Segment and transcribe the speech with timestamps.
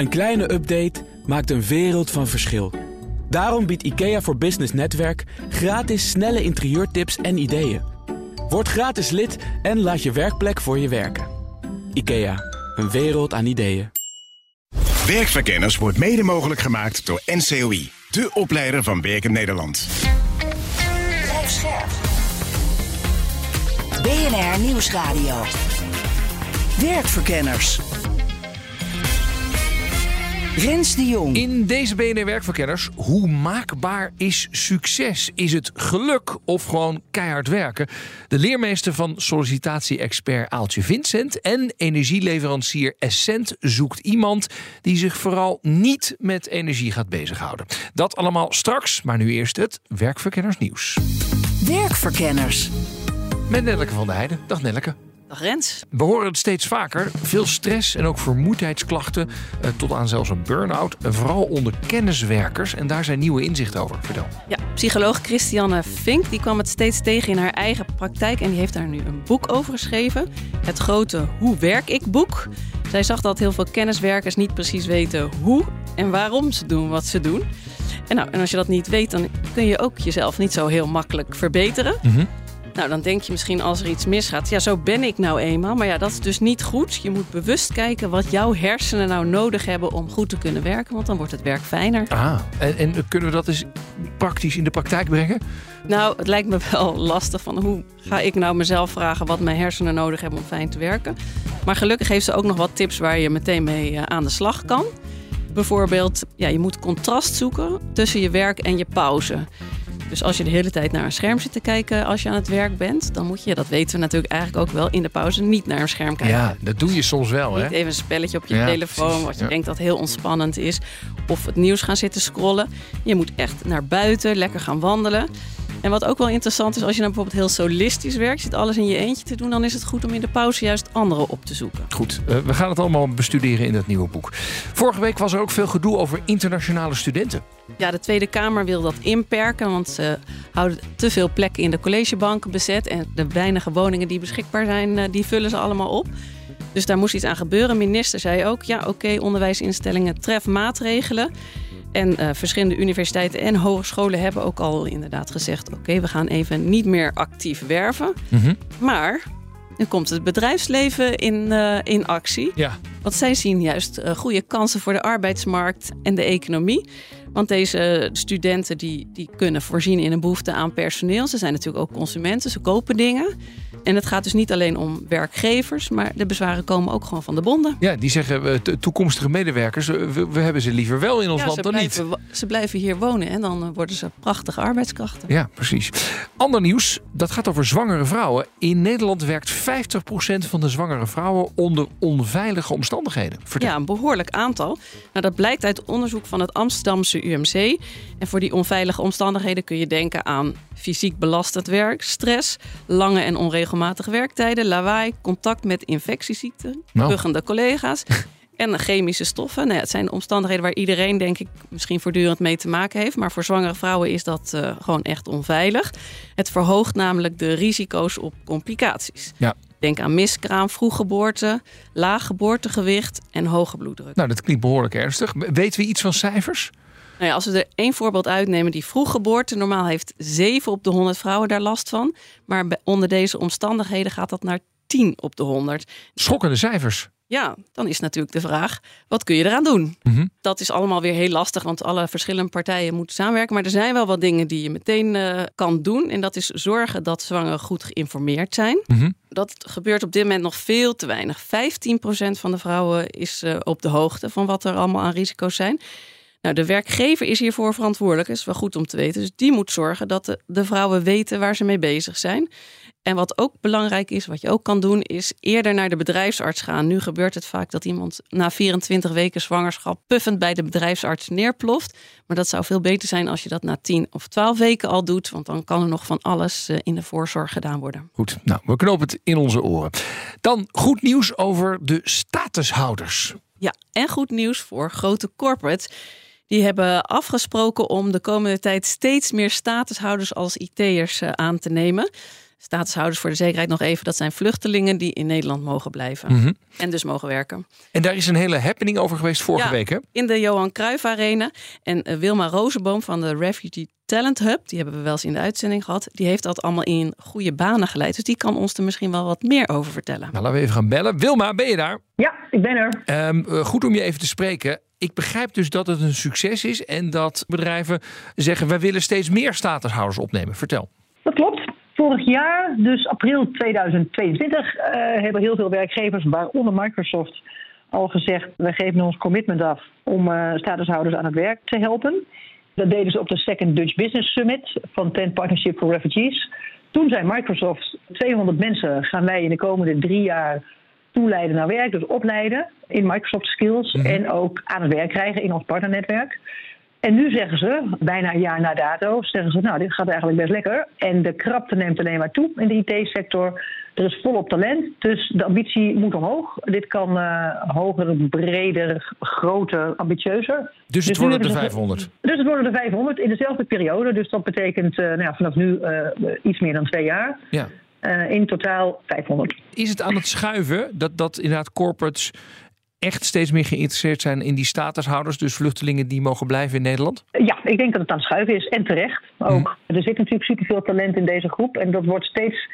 [0.00, 2.72] Een kleine update maakt een wereld van verschil.
[3.28, 7.82] Daarom biedt IKEA voor Business Netwerk gratis snelle interieurtips en ideeën.
[8.48, 11.26] Word gratis lid en laat je werkplek voor je werken.
[11.92, 12.36] IKEA,
[12.76, 13.90] een wereld aan ideeën.
[15.06, 19.88] Werkverkenners wordt mede mogelijk gemaakt door NCOI, de opleider van Werken Nederland.
[21.22, 21.90] Blijf scherp.
[24.02, 25.44] BNR Nieuwsradio.
[26.78, 27.89] Werkverkenners.
[30.56, 31.36] Rens de Jong.
[31.36, 35.30] In deze BNR Werkverkenners, hoe maakbaar is succes?
[35.34, 37.88] Is het geluk of gewoon keihard werken?
[38.28, 44.46] De leermeester van sollicitatie-expert Aaltje Vincent en energieleverancier Essent zoekt iemand
[44.80, 47.66] die zich vooral niet met energie gaat bezighouden.
[47.94, 50.98] Dat allemaal straks, maar nu eerst het Werkverkenners nieuws.
[51.66, 52.70] Werkverkenners.
[53.48, 54.40] Met Nelleke van der Heijden.
[54.46, 54.94] Dag Nelleke.
[55.30, 55.82] Dag Rens.
[55.90, 57.10] We horen het steeds vaker.
[57.22, 59.28] Veel stress en ook vermoeidheidsklachten.
[59.60, 60.96] Eh, tot aan zelfs een burn-out.
[61.00, 62.74] Vooral onder kenniswerkers.
[62.74, 63.96] En daar zijn nieuwe inzichten over.
[64.00, 64.26] Vertel.
[64.48, 68.40] Ja, psycholoog Christiane Fink die kwam het steeds tegen in haar eigen praktijk.
[68.40, 70.32] En die heeft daar nu een boek over geschreven.
[70.66, 72.48] Het grote Hoe werk ik boek.
[72.90, 77.04] Zij zag dat heel veel kenniswerkers niet precies weten hoe en waarom ze doen wat
[77.04, 77.42] ze doen.
[78.08, 80.66] En, nou, en als je dat niet weet, dan kun je ook jezelf niet zo
[80.66, 81.94] heel makkelijk verbeteren.
[82.74, 84.48] Nou, dan denk je misschien als er iets misgaat.
[84.48, 85.74] Ja, zo ben ik nou eenmaal.
[85.74, 86.94] Maar ja, dat is dus niet goed.
[86.94, 90.94] Je moet bewust kijken wat jouw hersenen nou nodig hebben om goed te kunnen werken.
[90.94, 92.08] Want dan wordt het werk fijner.
[92.08, 93.64] Ah, en, en kunnen we dat eens
[94.18, 95.40] praktisch in de praktijk brengen?
[95.86, 99.56] Nou, het lijkt me wel lastig van hoe ga ik nou mezelf vragen wat mijn
[99.56, 101.16] hersenen nodig hebben om fijn te werken.
[101.64, 104.30] Maar gelukkig heeft ze ook nog wat tips waar je meteen mee eh, aan de
[104.30, 104.84] slag kan.
[105.52, 109.46] Bijvoorbeeld, ja, je moet contrast zoeken tussen je werk en je pauze.
[110.10, 112.34] Dus als je de hele tijd naar een scherm zit te kijken als je aan
[112.34, 115.08] het werk bent, dan moet je, dat weten we natuurlijk eigenlijk ook wel, in de
[115.08, 116.36] pauze niet naar een scherm kijken.
[116.36, 117.62] Ja, dat doe je soms wel, hè?
[117.62, 119.48] Niet even een spelletje op je Ja, telefoon, precies, wat je ja.
[119.48, 120.78] denkt dat heel ontspannend is.
[121.28, 122.68] Of het nieuws gaan zitten scrollen.
[123.02, 125.28] Je moet echt naar buiten, lekker gaan wandelen.
[125.80, 128.76] En wat ook wel interessant is, als je nou bijvoorbeeld heel solistisch werkt, zit alles
[128.76, 131.28] in je eentje te doen, dan is het goed om in de pauze juist anderen
[131.28, 131.84] op te zoeken.
[131.88, 134.28] Goed, eh, we gaan het allemaal bestuderen in dat nieuwe boek.
[134.72, 137.42] Vorige week was er ook veel gedoe over internationale studenten.
[137.80, 140.18] Ja, de Tweede Kamer wil dat inperken, want ze
[140.52, 142.86] houden te veel plekken in de collegebanken bezet.
[142.86, 146.06] En de weinige woningen die beschikbaar zijn, eh, die vullen ze allemaal op.
[146.72, 147.76] Dus daar moest iets aan gebeuren.
[147.76, 151.30] Minister zei ook, ja oké, onderwijsinstellingen tref maatregelen.
[151.92, 155.72] En eh, verschillende universiteiten en hogescholen hebben ook al inderdaad gezegd...
[155.72, 158.12] oké, we gaan even niet meer actief werven.
[158.78, 159.22] Maar
[159.76, 162.52] nu komt het bedrijfsleven in, eh, in actie.
[162.54, 162.78] Ja.
[163.02, 166.88] Want zij zien juist goede kansen voor de arbeidsmarkt en de economie.
[167.32, 171.26] Want deze studenten die, die kunnen voorzien in een behoefte aan personeel.
[171.26, 173.34] Ze zijn natuurlijk ook consumenten, ze kopen dingen.
[173.84, 177.34] En het gaat dus niet alleen om werkgevers, maar de bezwaren komen ook gewoon van
[177.34, 177.76] de bonden.
[177.80, 181.40] Ja, die zeggen eh, to- toekomstige medewerkers, we, we hebben ze liever wel in ons
[181.40, 181.94] Ja, land dan niet.
[181.94, 185.28] blijven, ze blijven hier wonen en dan eh, worden ze prachtige arbeidskrachten.
[185.28, 185.90] Ja, precies.
[186.36, 188.46] Ander nieuws, dat gaat over zwangere vrouwen.
[188.58, 189.56] In Nederland werkt 50%
[190.48, 193.38] van de zwangere vrouwen onder onveilige omstandigheden.
[193.44, 193.68] Vertel.
[193.68, 194.78] Ja, een behoorlijk aantal.
[195.12, 197.78] Nou, dat blijkt uit onderzoek van het Amsterdamse UMC.
[198.18, 203.36] En voor die onveilige omstandigheden kun je denken aan fysiek belastend werk, stress, lange en
[203.36, 207.08] onregelmatige werktijden, lawaai, contact met infectieziekten, Nou.
[207.08, 208.02] buggende collega's.
[208.56, 209.62] En chemische stoffen.
[209.62, 213.16] Nou ja, het zijn omstandigheden waar iedereen, denk ik, misschien voortdurend mee te maken heeft.
[213.16, 215.92] Maar voor zwangere vrouwen is dat eh, gewoon echt onveilig.
[216.34, 219.32] Het verhoogt namelijk de risico's op complicaties.
[219.36, 219.54] Ja.
[219.78, 224.14] Denk aan miskraam, vroeggeboorte, laag geboortegewicht en hoge bloeddruk.
[224.16, 225.32] Nou, dat klinkt behoorlijk ernstig.
[225.36, 226.70] Weten we iets van cijfers?
[227.20, 229.56] Nou ja, als we er één voorbeeld uitnemen, die vroeggeboorte.
[229.56, 232.14] Normaal heeft 7 op de 100 vrouwen daar last van.
[232.44, 235.90] Maar onder deze omstandigheden gaat dat naar 10 op de 100.
[236.14, 237.08] Schokkende cijfers.
[237.26, 239.96] Ja, dan is natuurlijk de vraag, wat kun je eraan doen?
[240.02, 240.26] Mhm.
[240.40, 243.54] Dat is allemaal weer heel lastig, want alle verschillende partijen moeten samenwerken.
[243.54, 246.10] Maar er zijn wel wat dingen die je meteen eh, kan doen.
[246.10, 248.82] En dat is zorgen dat zwangeren goed geïnformeerd zijn.
[248.86, 249.10] Mhm.
[249.28, 251.40] Dat gebeurt op dit moment nog veel te weinig.
[251.40, 255.56] 15% van de vrouwen is eh, op de hoogte van wat er allemaal aan risico's
[255.56, 255.80] zijn.
[256.40, 258.28] Nou, de werkgever is hiervoor verantwoordelijk.
[258.28, 259.20] Dat is wel goed om te weten.
[259.20, 262.50] Dus die moet zorgen dat de, de vrouwen weten waar ze mee bezig zijn.
[263.02, 266.60] En wat ook belangrijk is, wat je ook kan doen, is eerder naar de bedrijfsarts
[266.60, 266.86] gaan.
[266.86, 271.98] Nu gebeurt het vaak dat iemand na 24 weken zwangerschap puffend bij de bedrijfsarts neerploft.
[272.26, 275.04] Maar dat zou veel beter zijn als je dat na 10 of 12 weken al
[275.04, 275.30] doet.
[275.30, 278.10] Want dan kan er nog van alles eh, in de voorzorg gedaan worden.
[278.12, 279.90] Goed, nou, we knopen het in onze oren.
[280.40, 283.34] Dan goed nieuws over de statushouders.
[283.58, 285.88] Ja, en goed nieuws voor grote corporates.
[286.50, 291.70] Die hebben afgesproken om de komende tijd steeds meer statushouders als IT'ers eh, aan te
[291.70, 292.10] nemen.
[292.58, 294.04] statushouders voor de zekerheid nog even.
[294.04, 296.32] Dat zijn vluchtelingen die in Nederland mogen blijven.
[296.32, 296.52] Mhm.
[296.78, 297.66] En dus mogen werken.
[297.92, 299.70] En daar is een hele happening over geweest vorige Ja.
[299.72, 299.96] week, hè?
[300.12, 301.50] In de Johan Cruijff Arena.
[301.82, 305.32] En eh, Wilma Rozenboom van de Refugee Talent Hub, die hebben we wel eens in
[305.32, 306.06] de uitzending gehad.
[306.10, 308.14] Die heeft dat allemaal in goede banen geleid.
[308.14, 310.28] Dus die kan ons er misschien wel wat meer over vertellen.
[310.32, 311.18] Nou, laten we even gaan bellen.
[311.18, 311.98] Wilma, ben je daar?
[312.16, 313.02] Ja, ik ben er.
[313.04, 314.80] Ehm, eh, goed om je even te spreken.
[315.06, 318.00] Ik begrijp dus dat het een succes is en dat bedrijven
[318.34, 320.54] zeggen: wij willen steeds meer statushouders opnemen.
[320.54, 320.88] Vertel.
[321.22, 321.60] Dat klopt.
[321.94, 327.42] Vorig jaar, dus april 2022, eh, hebben heel veel werkgevers, waaronder Microsoft,
[327.90, 332.26] al gezegd: wij geven ons commitment af om eh, statushouders aan het werk te helpen.
[332.74, 336.50] Dat deden ze op de Second Dutch Business Summit van Tent Partnership for Refugees.
[336.90, 340.62] Toen zei Microsoft: 200 mensen gaan wij in de komende drie jaar
[341.12, 345.52] toeleiden naar werk, dus opleiden in Microsoft Skills en ook aan het werk krijgen in
[345.52, 346.38] ons partnernetwerk.
[347.00, 350.38] En nu zeggen ze, bijna een jaar na dato, zeggen ze, nou, dit gaat eigenlijk
[350.38, 350.86] best lekker.
[350.96, 353.62] En de krapte neemt alleen maar toe in de IT-sector.
[353.94, 356.54] Er is volop talent, dus de ambitie moet omhoog.
[356.60, 360.70] Dit kan eh, hoger, breder, groter, ambitieuzer.
[360.86, 362.08] Dus het nu worden er ze- 500.
[362.20, 364.12] Dus het worden er 500 in dezelfde periode.
[364.12, 366.06] Dus dat betekent eh, nou ja, vanaf nu eh,
[366.42, 367.38] iets meer dan twee jaar.
[367.50, 367.66] Ja.
[368.00, 369.54] Eh, in totaal 500.
[369.74, 372.30] Is het aan het schuiven dat, dat inderdaad corporates
[372.98, 377.24] echt steeds meer geïnteresseerd zijn in die statushouders, dus vluchtelingen die mogen blijven in Nederland?
[377.32, 378.68] Ja, ik denk dat het aan het schuiven is.
[378.68, 379.76] En terecht ook.
[379.86, 381.76] Er zit natuurlijk superveel talent in deze groep.
[381.76, 382.68] En dat wordt steeds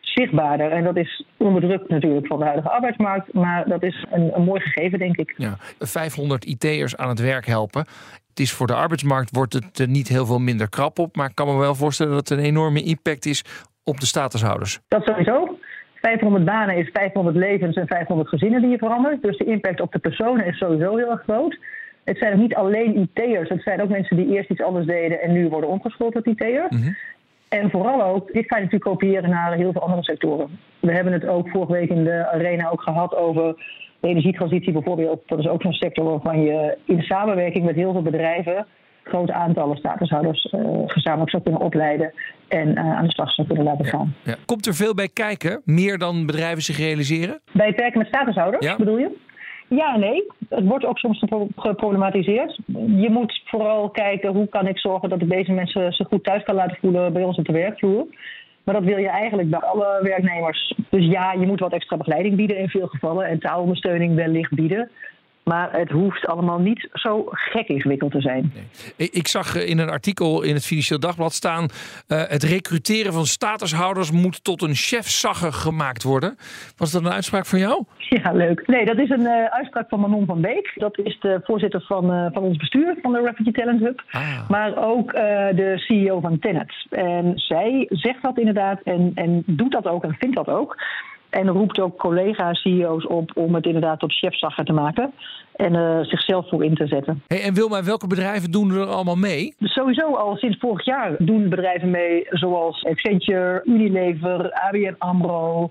[0.00, 0.70] zichtbaarder.
[0.70, 3.32] En dat is onder druk natuurlijk van de huidige arbeidsmarkt.
[3.32, 5.34] Maar dat is een, een mooi gegeven, denk ik.
[5.36, 7.86] Ja, 500 IT'ers aan het werk helpen.
[8.28, 11.28] Het is voor de arbeidsmarkt wordt het er niet heel veel minder krap op, maar
[11.28, 13.44] ik kan me wel voorstellen dat het een enorme impact is
[13.84, 14.80] op de statushouders.
[14.88, 15.58] Dat sowieso.
[15.94, 19.22] 500 banen is 500 levens en 500 gezinnen die je verandert.
[19.22, 21.58] Dus de impact op de personen is sowieso heel erg groot.
[22.04, 23.48] Het zijn ook niet alleen IT'ers.
[23.48, 26.68] Het zijn ook mensen die eerst iets anders deden en nu worden omgeschoold tot IT'er.
[27.48, 30.58] En vooral ook, dit ga je natuurlijk kopiëren naar heel veel andere sectoren.
[30.80, 33.54] We hebben het ook vorige week in de arena ook gehad over
[34.00, 35.22] de energietransitie bijvoorbeeld.
[35.26, 38.66] Dat is ook zo'n sector waarvan je in samenwerking met heel veel bedrijven
[39.04, 42.12] grote aantallen statushouders eh, gezamenlijk zou kunnen opleiden
[42.48, 44.14] en eh, aan de slag zou kunnen laten gaan.
[44.22, 44.34] Ja.
[44.44, 47.40] Komt er veel bij kijken, meer dan bedrijven zich realiseren?
[47.52, 48.76] Bij het werken met statushouders, Ja.
[48.76, 49.10] bedoel je?
[49.68, 50.24] Ja en nee.
[50.48, 52.58] Het wordt ook soms gepro- geproblematiseerd.
[52.86, 56.42] Je moet vooral kijken hoe kan ik zorgen dat ik deze mensen zich goed thuis
[56.42, 58.06] kan laten voelen bij ons op de werkvloer.
[58.64, 60.74] Maar dat wil je eigenlijk bij alle werknemers.
[60.90, 64.90] Dus ja, je moet wat extra begeleiding bieden in veel gevallen en taalondersteuning wellicht bieden.
[65.44, 68.52] Maar het hoeft allemaal niet zo gek ingewikkeld te zijn.
[68.96, 71.68] Ik ik zag eh, in een artikel in het Financieel Dagblad staan...
[72.06, 76.36] eh, het recruteren van statushouders moet tot een chefzagger gemaakt worden.
[76.76, 77.84] Was dat een uitspraak van jou?
[77.98, 78.66] Ja, leuk.
[78.66, 80.72] Nee, dat is een eh, uitspraak van Manon van Beek.
[80.74, 84.02] Dat is de voorzitter van, van ons bestuur van de Refugee Talent Hub.
[84.10, 84.48] Ah.
[84.48, 86.86] Maar ook de CEO van Tenet.
[86.90, 90.76] En zij zegt dat inderdaad en, en doet dat ook en vindt dat ook.
[91.34, 95.12] En roept ook collega-CEO's op om het inderdaad tot chefzagger te maken.
[95.56, 97.22] En eh, zichzelf voor in te zetten.
[97.26, 99.54] Hey, en Wilma, welke bedrijven doen er allemaal mee?
[99.60, 105.70] Sowieso al sinds vorig jaar doen bedrijven mee zoals Accenture, Unilever, ABN AMRO,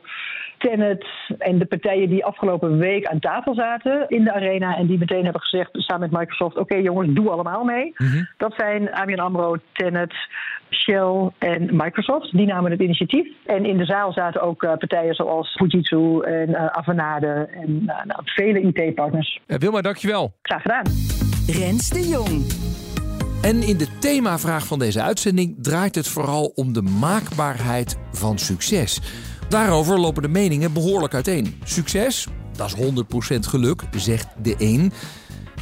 [0.63, 1.05] Tenet
[1.37, 5.23] en de partijen die afgelopen week aan tafel zaten in de arena en die meteen
[5.23, 7.93] hebben gezegd samen met Microsoft, oké jongens, doe allemaal mee.
[8.37, 10.13] Dat zijn ABN AMRO, Tenet,
[10.69, 12.31] Shell en Microsoft.
[12.31, 13.27] Die namen het initiatief.
[13.45, 18.05] En in de zaal zaten ook eh, partijen zoals Fujitsu en eh, Avanade en eh,
[18.05, 19.41] nou, vele IT-partners.
[19.45, 20.33] Wilma, dankjewel.
[20.41, 20.85] Graag gedaan.
[21.47, 22.71] Rens de Jong.
[23.41, 29.01] En in de themavraag van deze uitzending draait het vooral om de maakbaarheid van succes.
[29.49, 31.61] Daarover lopen de meningen behoorlijk uiteen.
[31.63, 32.75] Succes, dat is
[33.35, 34.93] 100% geluk, zegt de een.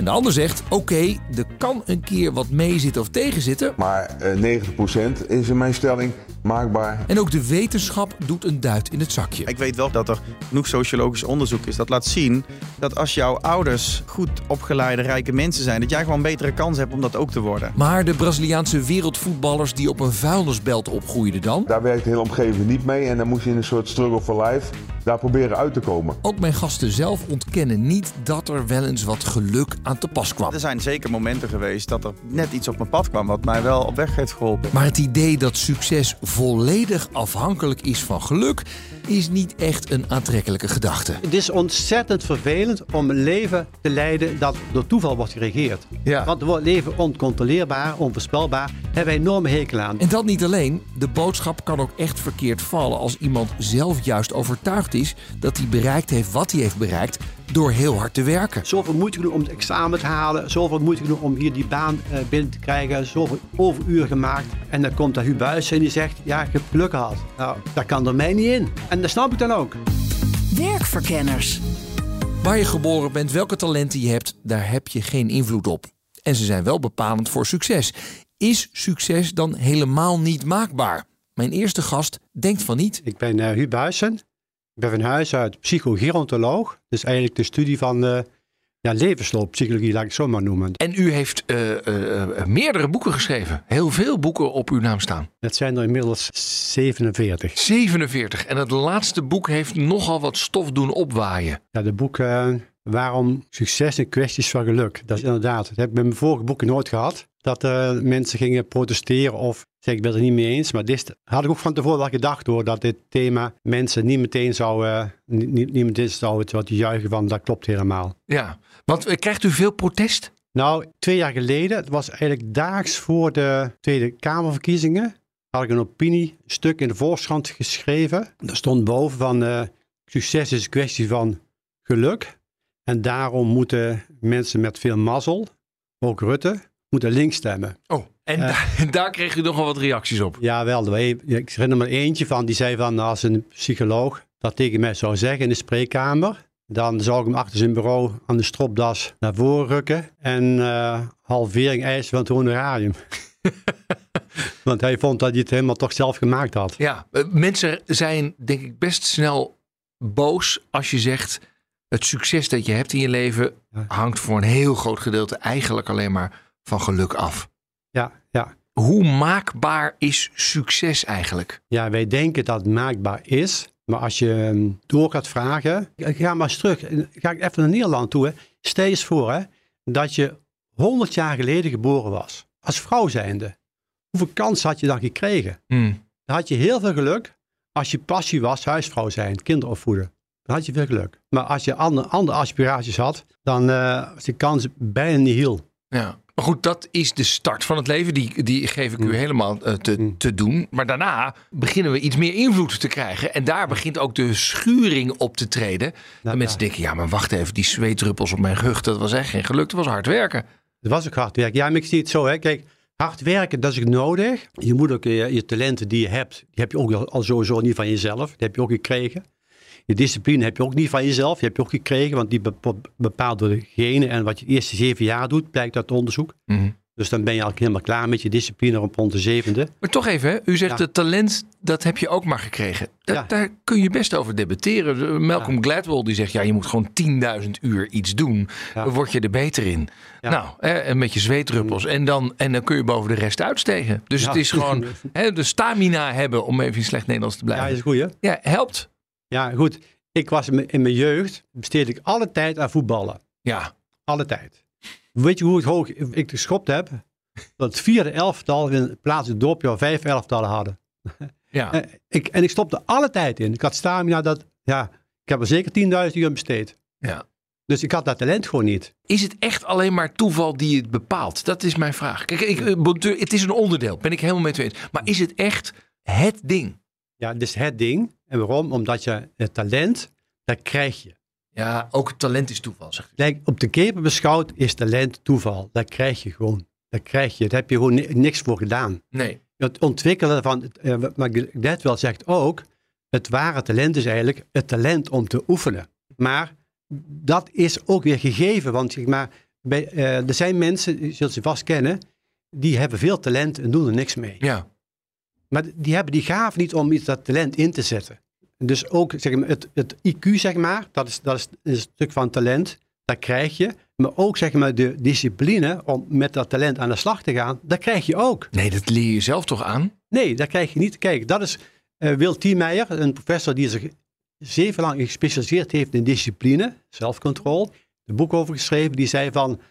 [0.02, 3.74] En de ander zegt, oké, er kan een keer wat meezitten of tegenzitten.
[3.78, 7.04] Maar eh, 90% is in mijn stelling maakbaar.
[7.08, 9.44] En ook de wetenschap doet een duit in het zakje.
[9.44, 12.46] Ik weet wel dat er genoeg sociologisch onderzoek is dat laat zien
[12.80, 16.78] dat als jouw ouders goed opgeleide rijke mensen zijn, dat jij gewoon een betere kans
[16.78, 17.72] hebt om dat ook te worden.
[17.76, 21.64] Maar de Braziliaanse wereldvoetballers die op een vuilnisbelt opgroeiden dan?
[21.68, 24.22] Daar werkt de hele omgeving niet mee en dan moet je in een soort struggle
[24.22, 24.68] for life
[25.04, 26.16] daar proberen uit te komen.
[26.22, 30.34] Ook mijn gasten zelf ontkennen niet dat er wel eens wat geluk aan te pas
[30.34, 30.54] kwam.
[30.54, 33.64] Er zijn zeker momenten geweest dat er net iets op mijn pad kwam wat mij
[33.64, 34.70] wel op weg heeft geholpen.
[34.74, 38.62] Maar het idee dat succes volledig afhankelijk is van geluk,
[39.08, 41.14] is niet echt een aantrekkelijke gedachte.
[41.22, 45.88] Het is ontzettend vervelend om een leven te leiden dat door toeval wordt geregeerd.
[46.04, 46.26] Ja.
[46.26, 50.00] Want wordt leven oncontroleerbaar, onvoorspelbaar, hebben wij enorme hekel aan.
[50.00, 54.34] En dat niet alleen, de boodschap kan ook echt verkeerd vallen als iemand zelf juist
[54.34, 57.18] overtuigd is dat hij bereikt heeft wat hij heeft bereikt
[57.52, 58.66] door heel hard te werken.
[58.66, 60.52] Zoveel moeite doen om het examen te halen.
[60.52, 63.06] Zoveel moeite doen om hier die baan eh, binnen te krijgen.
[63.06, 64.46] Zoveel overuren gemaakt.
[64.70, 67.18] En dan komt daar Huub Buijs en die zegt, ja, ik heb geluk gehad.
[67.38, 68.68] Nou, dat kan er mij niet in.
[68.90, 69.76] En dat snap ik dan ook.
[70.56, 71.60] Werkverkenners.
[72.44, 75.86] Waar je geboren bent, welke talenten je hebt, daar heb je geen invloed op.
[76.24, 77.94] En ze zijn wel bepalend voor succes.
[78.38, 81.06] Is succes dan helemaal niet maakbaar?
[81.34, 83.02] Mijn eerste gast denkt van niet.
[83.04, 84.20] Ik ben uh, Huub Buijsen.
[84.82, 86.80] Ik ben van huis uit psychogerontoloog.
[86.90, 88.20] Dus eigenlijk de studie van uh,
[88.80, 90.74] ja, levenslooppsychologie, laat ik het zo maar noemen.
[90.74, 93.64] En u heeft uh, meerdere boeken geschreven.
[93.66, 95.30] Heel veel boeken op uw naam staan.
[95.40, 96.30] Dat zijn er inmiddels
[96.84, 97.58] 47.
[97.58, 98.46] 47.
[98.46, 101.60] En het laatste boek heeft nogal wat stof doen opwaaien.
[101.72, 102.18] Ja, de boek
[102.84, 105.02] Waarom succes en kwesties van geluk.
[105.06, 105.68] Dat is inderdaad.
[105.68, 107.28] Dat heb ik met mijn vorige boeken nooit gehad.
[107.42, 107.64] Dat
[108.04, 110.72] mensen gingen protesteren of zeg ik ben het er niet mee eens.
[110.72, 112.64] Maar dit had ik ook van tevoren wel gedacht hoor.
[112.64, 117.10] Dat dit thema mensen niet meteen zou, uh, niet, niet meteen zou het wat juichen
[117.10, 118.16] van dat klopt helemaal.
[118.26, 120.34] Ja, want uh, krijgt u veel protest?
[120.52, 125.16] Nou, twee jaar geleden, het was eigenlijk daags voor de Tweede Kamerverkiezingen,
[125.50, 128.34] had ik een opiniestuk in de Volkskrant geschreven.
[128.38, 129.62] Daar stond boven van uh,
[130.06, 131.40] succes is een kwestie van
[131.82, 132.40] geluk.
[132.84, 135.48] En daarom moeten mensen met veel mazzel,
[136.00, 137.78] ook Rutte, moeten links stemmen.
[137.88, 140.38] Oh, en uh, daar kreeg u nogal wat reacties op?
[140.40, 140.98] Ja, wel.
[140.98, 145.18] Ik herinner me eentje van, die zei van, als een psycholoog dat tegen mij zou
[145.18, 149.36] zeggen in de spreekkamer, dan zou ik hem achter zijn bureau aan de stropdas naar
[149.36, 152.94] voren rukken en uh, halvering eisen van het honorarium.
[154.64, 156.76] Want hij vond dat hij het helemaal toch zelf gemaakt had.
[156.78, 159.60] Ja, eh, mensen zijn denk ik best snel
[159.98, 161.40] boos als je zegt...
[161.88, 163.54] het succes dat je hebt in je leven
[163.88, 167.50] hangt voor een heel groot gedeelte eigenlijk alleen maar van geluk af.
[167.90, 168.56] Ja, ja.
[168.72, 171.62] Hoe maakbaar is succes eigenlijk?
[171.68, 173.70] Ja, wij denken dat het maakbaar is.
[173.86, 175.90] Maar als je ehm, door gaat vragen.
[175.96, 176.80] Ik ga maar eens terug.
[177.12, 178.26] Ga ik even naar Nederland toe.
[178.26, 178.34] Hè.
[178.62, 179.42] Stel eens voor hè,
[179.84, 180.38] dat je
[180.76, 182.48] 100 jaar geleden geboren was.
[182.60, 183.58] Als vrouw zijnde.
[184.10, 185.62] Hoeveel kans had je dan gekregen?
[185.68, 186.10] Hmm.
[186.26, 187.40] Dan had je heel veel geluk.
[187.72, 190.14] Als je passie was, huisvrouw zijn, kinderen opvoeden.
[190.44, 191.22] Dan had je veel geluk.
[191.30, 195.72] Maar als je andere, andere aspiraties had, dan uh, was de kans bijna niet heel.
[195.88, 196.21] Ja.
[196.36, 198.14] Maar goed, dat is de start van het leven.
[198.14, 200.68] Die, die geef ik u helemaal uh, te, te doen.
[200.70, 203.34] Maar daarna beginnen we iets meer invloed te krijgen.
[203.34, 205.94] En daar begint ook de schuring op te treden.
[206.22, 206.66] Nou, mensen ja.
[206.66, 207.54] denken, ja, maar wacht even.
[207.54, 209.70] Die zweetdruppels op mijn rug, dat was echt geen geluk.
[209.70, 210.46] Dat was hard werken.
[210.80, 211.60] Dat was ook hard werken.
[211.60, 212.26] Ja, maar ik zie het zo.
[212.26, 212.38] Hè.
[212.38, 212.64] Kijk,
[212.96, 214.46] hard werken, dat is ook nodig.
[214.54, 217.60] Je moet ook je, je talenten die je hebt, die heb je ook al sowieso
[217.60, 218.30] niet van jezelf.
[218.30, 219.24] Die heb je ook gekregen.
[219.86, 221.40] Je discipline heb je ook niet van jezelf.
[221.40, 222.42] Die heb je ook gekregen, want die
[222.98, 224.08] bepaalt door degene.
[224.08, 226.34] En wat je de eerste zeven jaar doet, blijkt uit onderzoek.
[226.46, 226.80] Mm -hmm.
[226.96, 229.68] Dus dan ben je eigenlijk helemaal klaar met je discipline op rond de zevende.
[229.80, 230.38] Maar toch even, hè?
[230.46, 230.84] u zegt ja.
[230.84, 232.88] het talent, dat heb je ook maar gekregen.
[233.04, 233.24] Dat, ja.
[233.28, 235.26] Daar kun je best over debatteren.
[235.26, 235.62] Malcolm ja.
[235.62, 236.90] Gladwell die zegt, ja, je moet gewoon
[237.42, 238.50] 10.000 uur iets doen.
[238.74, 239.90] Dan word je er beter in.
[240.22, 241.86] Nou, hè, met je zweetdruppels.
[241.86, 244.04] En dan, en dan kun je boven de rest uitstegen.
[244.08, 247.68] Dus het is gewoon hè, de stamina hebben, om even in slecht Nederlands te blijven.
[247.68, 248.06] Ja, is goed, hè?
[248.20, 248.90] Ja, helpt.
[249.32, 249.80] Ja, goed.
[250.12, 253.22] Ik was in mijn jeugd, besteed ik alle tijd aan voetballen.
[253.42, 253.76] Ja.
[254.04, 254.64] Alle tijd.
[255.12, 256.90] Weet je hoe hoog ik geschopt heb?
[257.56, 260.80] Dat het vierde elftal in plaats van het dorpje al vijf elftallen hadden.
[261.46, 261.72] Ja.
[261.74, 263.54] En ik, en ik stopte alle tijd in.
[263.54, 264.90] Ik had stamina dat, ja,
[265.24, 266.78] ik heb er zeker 10.000 uur besteed.
[266.98, 267.24] Ja.
[267.66, 268.96] Dus ik had dat talent gewoon niet.
[269.06, 271.46] Is het echt alleen maar toeval die het bepaalt?
[271.46, 272.26] Dat is mijn vraag.
[272.26, 272.60] Kijk, ik,
[273.20, 274.78] het is een onderdeel, ben ik helemaal mee eens.
[274.92, 276.80] Maar is het echt het ding?
[277.16, 278.16] Ja, het is het ding.
[278.32, 278.72] En waarom?
[278.72, 280.12] Omdat je het talent,
[280.44, 281.16] dat krijg je.
[281.50, 285.70] Ja, ook talent is toeval, zeg Kijk, op de keper beschouwd is talent toeval.
[285.74, 286.68] Dat krijg je gewoon.
[286.90, 287.48] Dat krijg je.
[287.48, 289.02] Daar heb je gewoon niks voor gedaan.
[289.10, 289.42] Nee.
[289.58, 290.72] Het ontwikkelen van,
[291.16, 292.64] maar net wel zegt ook,
[293.10, 295.88] het ware talent is eigenlijk het talent om te oefenen.
[296.16, 296.56] Maar
[297.08, 299.30] dat is ook weer gegeven, want zeg maar,
[299.62, 302.00] bij, uh, er zijn mensen, die zult ze vast kennen,
[302.50, 304.36] die hebben veel talent en doen er niks mee.
[304.40, 304.68] Ja.
[305.54, 308.20] Maar die hebben die gave niet om iets dat talent in te zetten.
[308.58, 312.12] Dus ook zeg maar, het, het IQ, zeg maar, dat is, dat is een stuk
[312.12, 312.78] van talent.
[313.06, 313.74] Dat krijg je.
[313.96, 317.60] Maar ook zeg maar, de discipline om met dat talent aan de slag te gaan,
[317.64, 318.48] dat krijg je ook.
[318.52, 319.92] Nee, dat leer je zelf toch aan?
[320.10, 320.98] Nee, dat krijg je niet.
[320.98, 321.58] Kijk, dat is
[321.98, 323.88] uh, Wil Tiemeijer, een professor die zich
[324.38, 327.70] zeven lang gespecialiseerd heeft in discipline, zelfcontrole.
[328.06, 329.62] Een boek over geschreven, die zei van 60%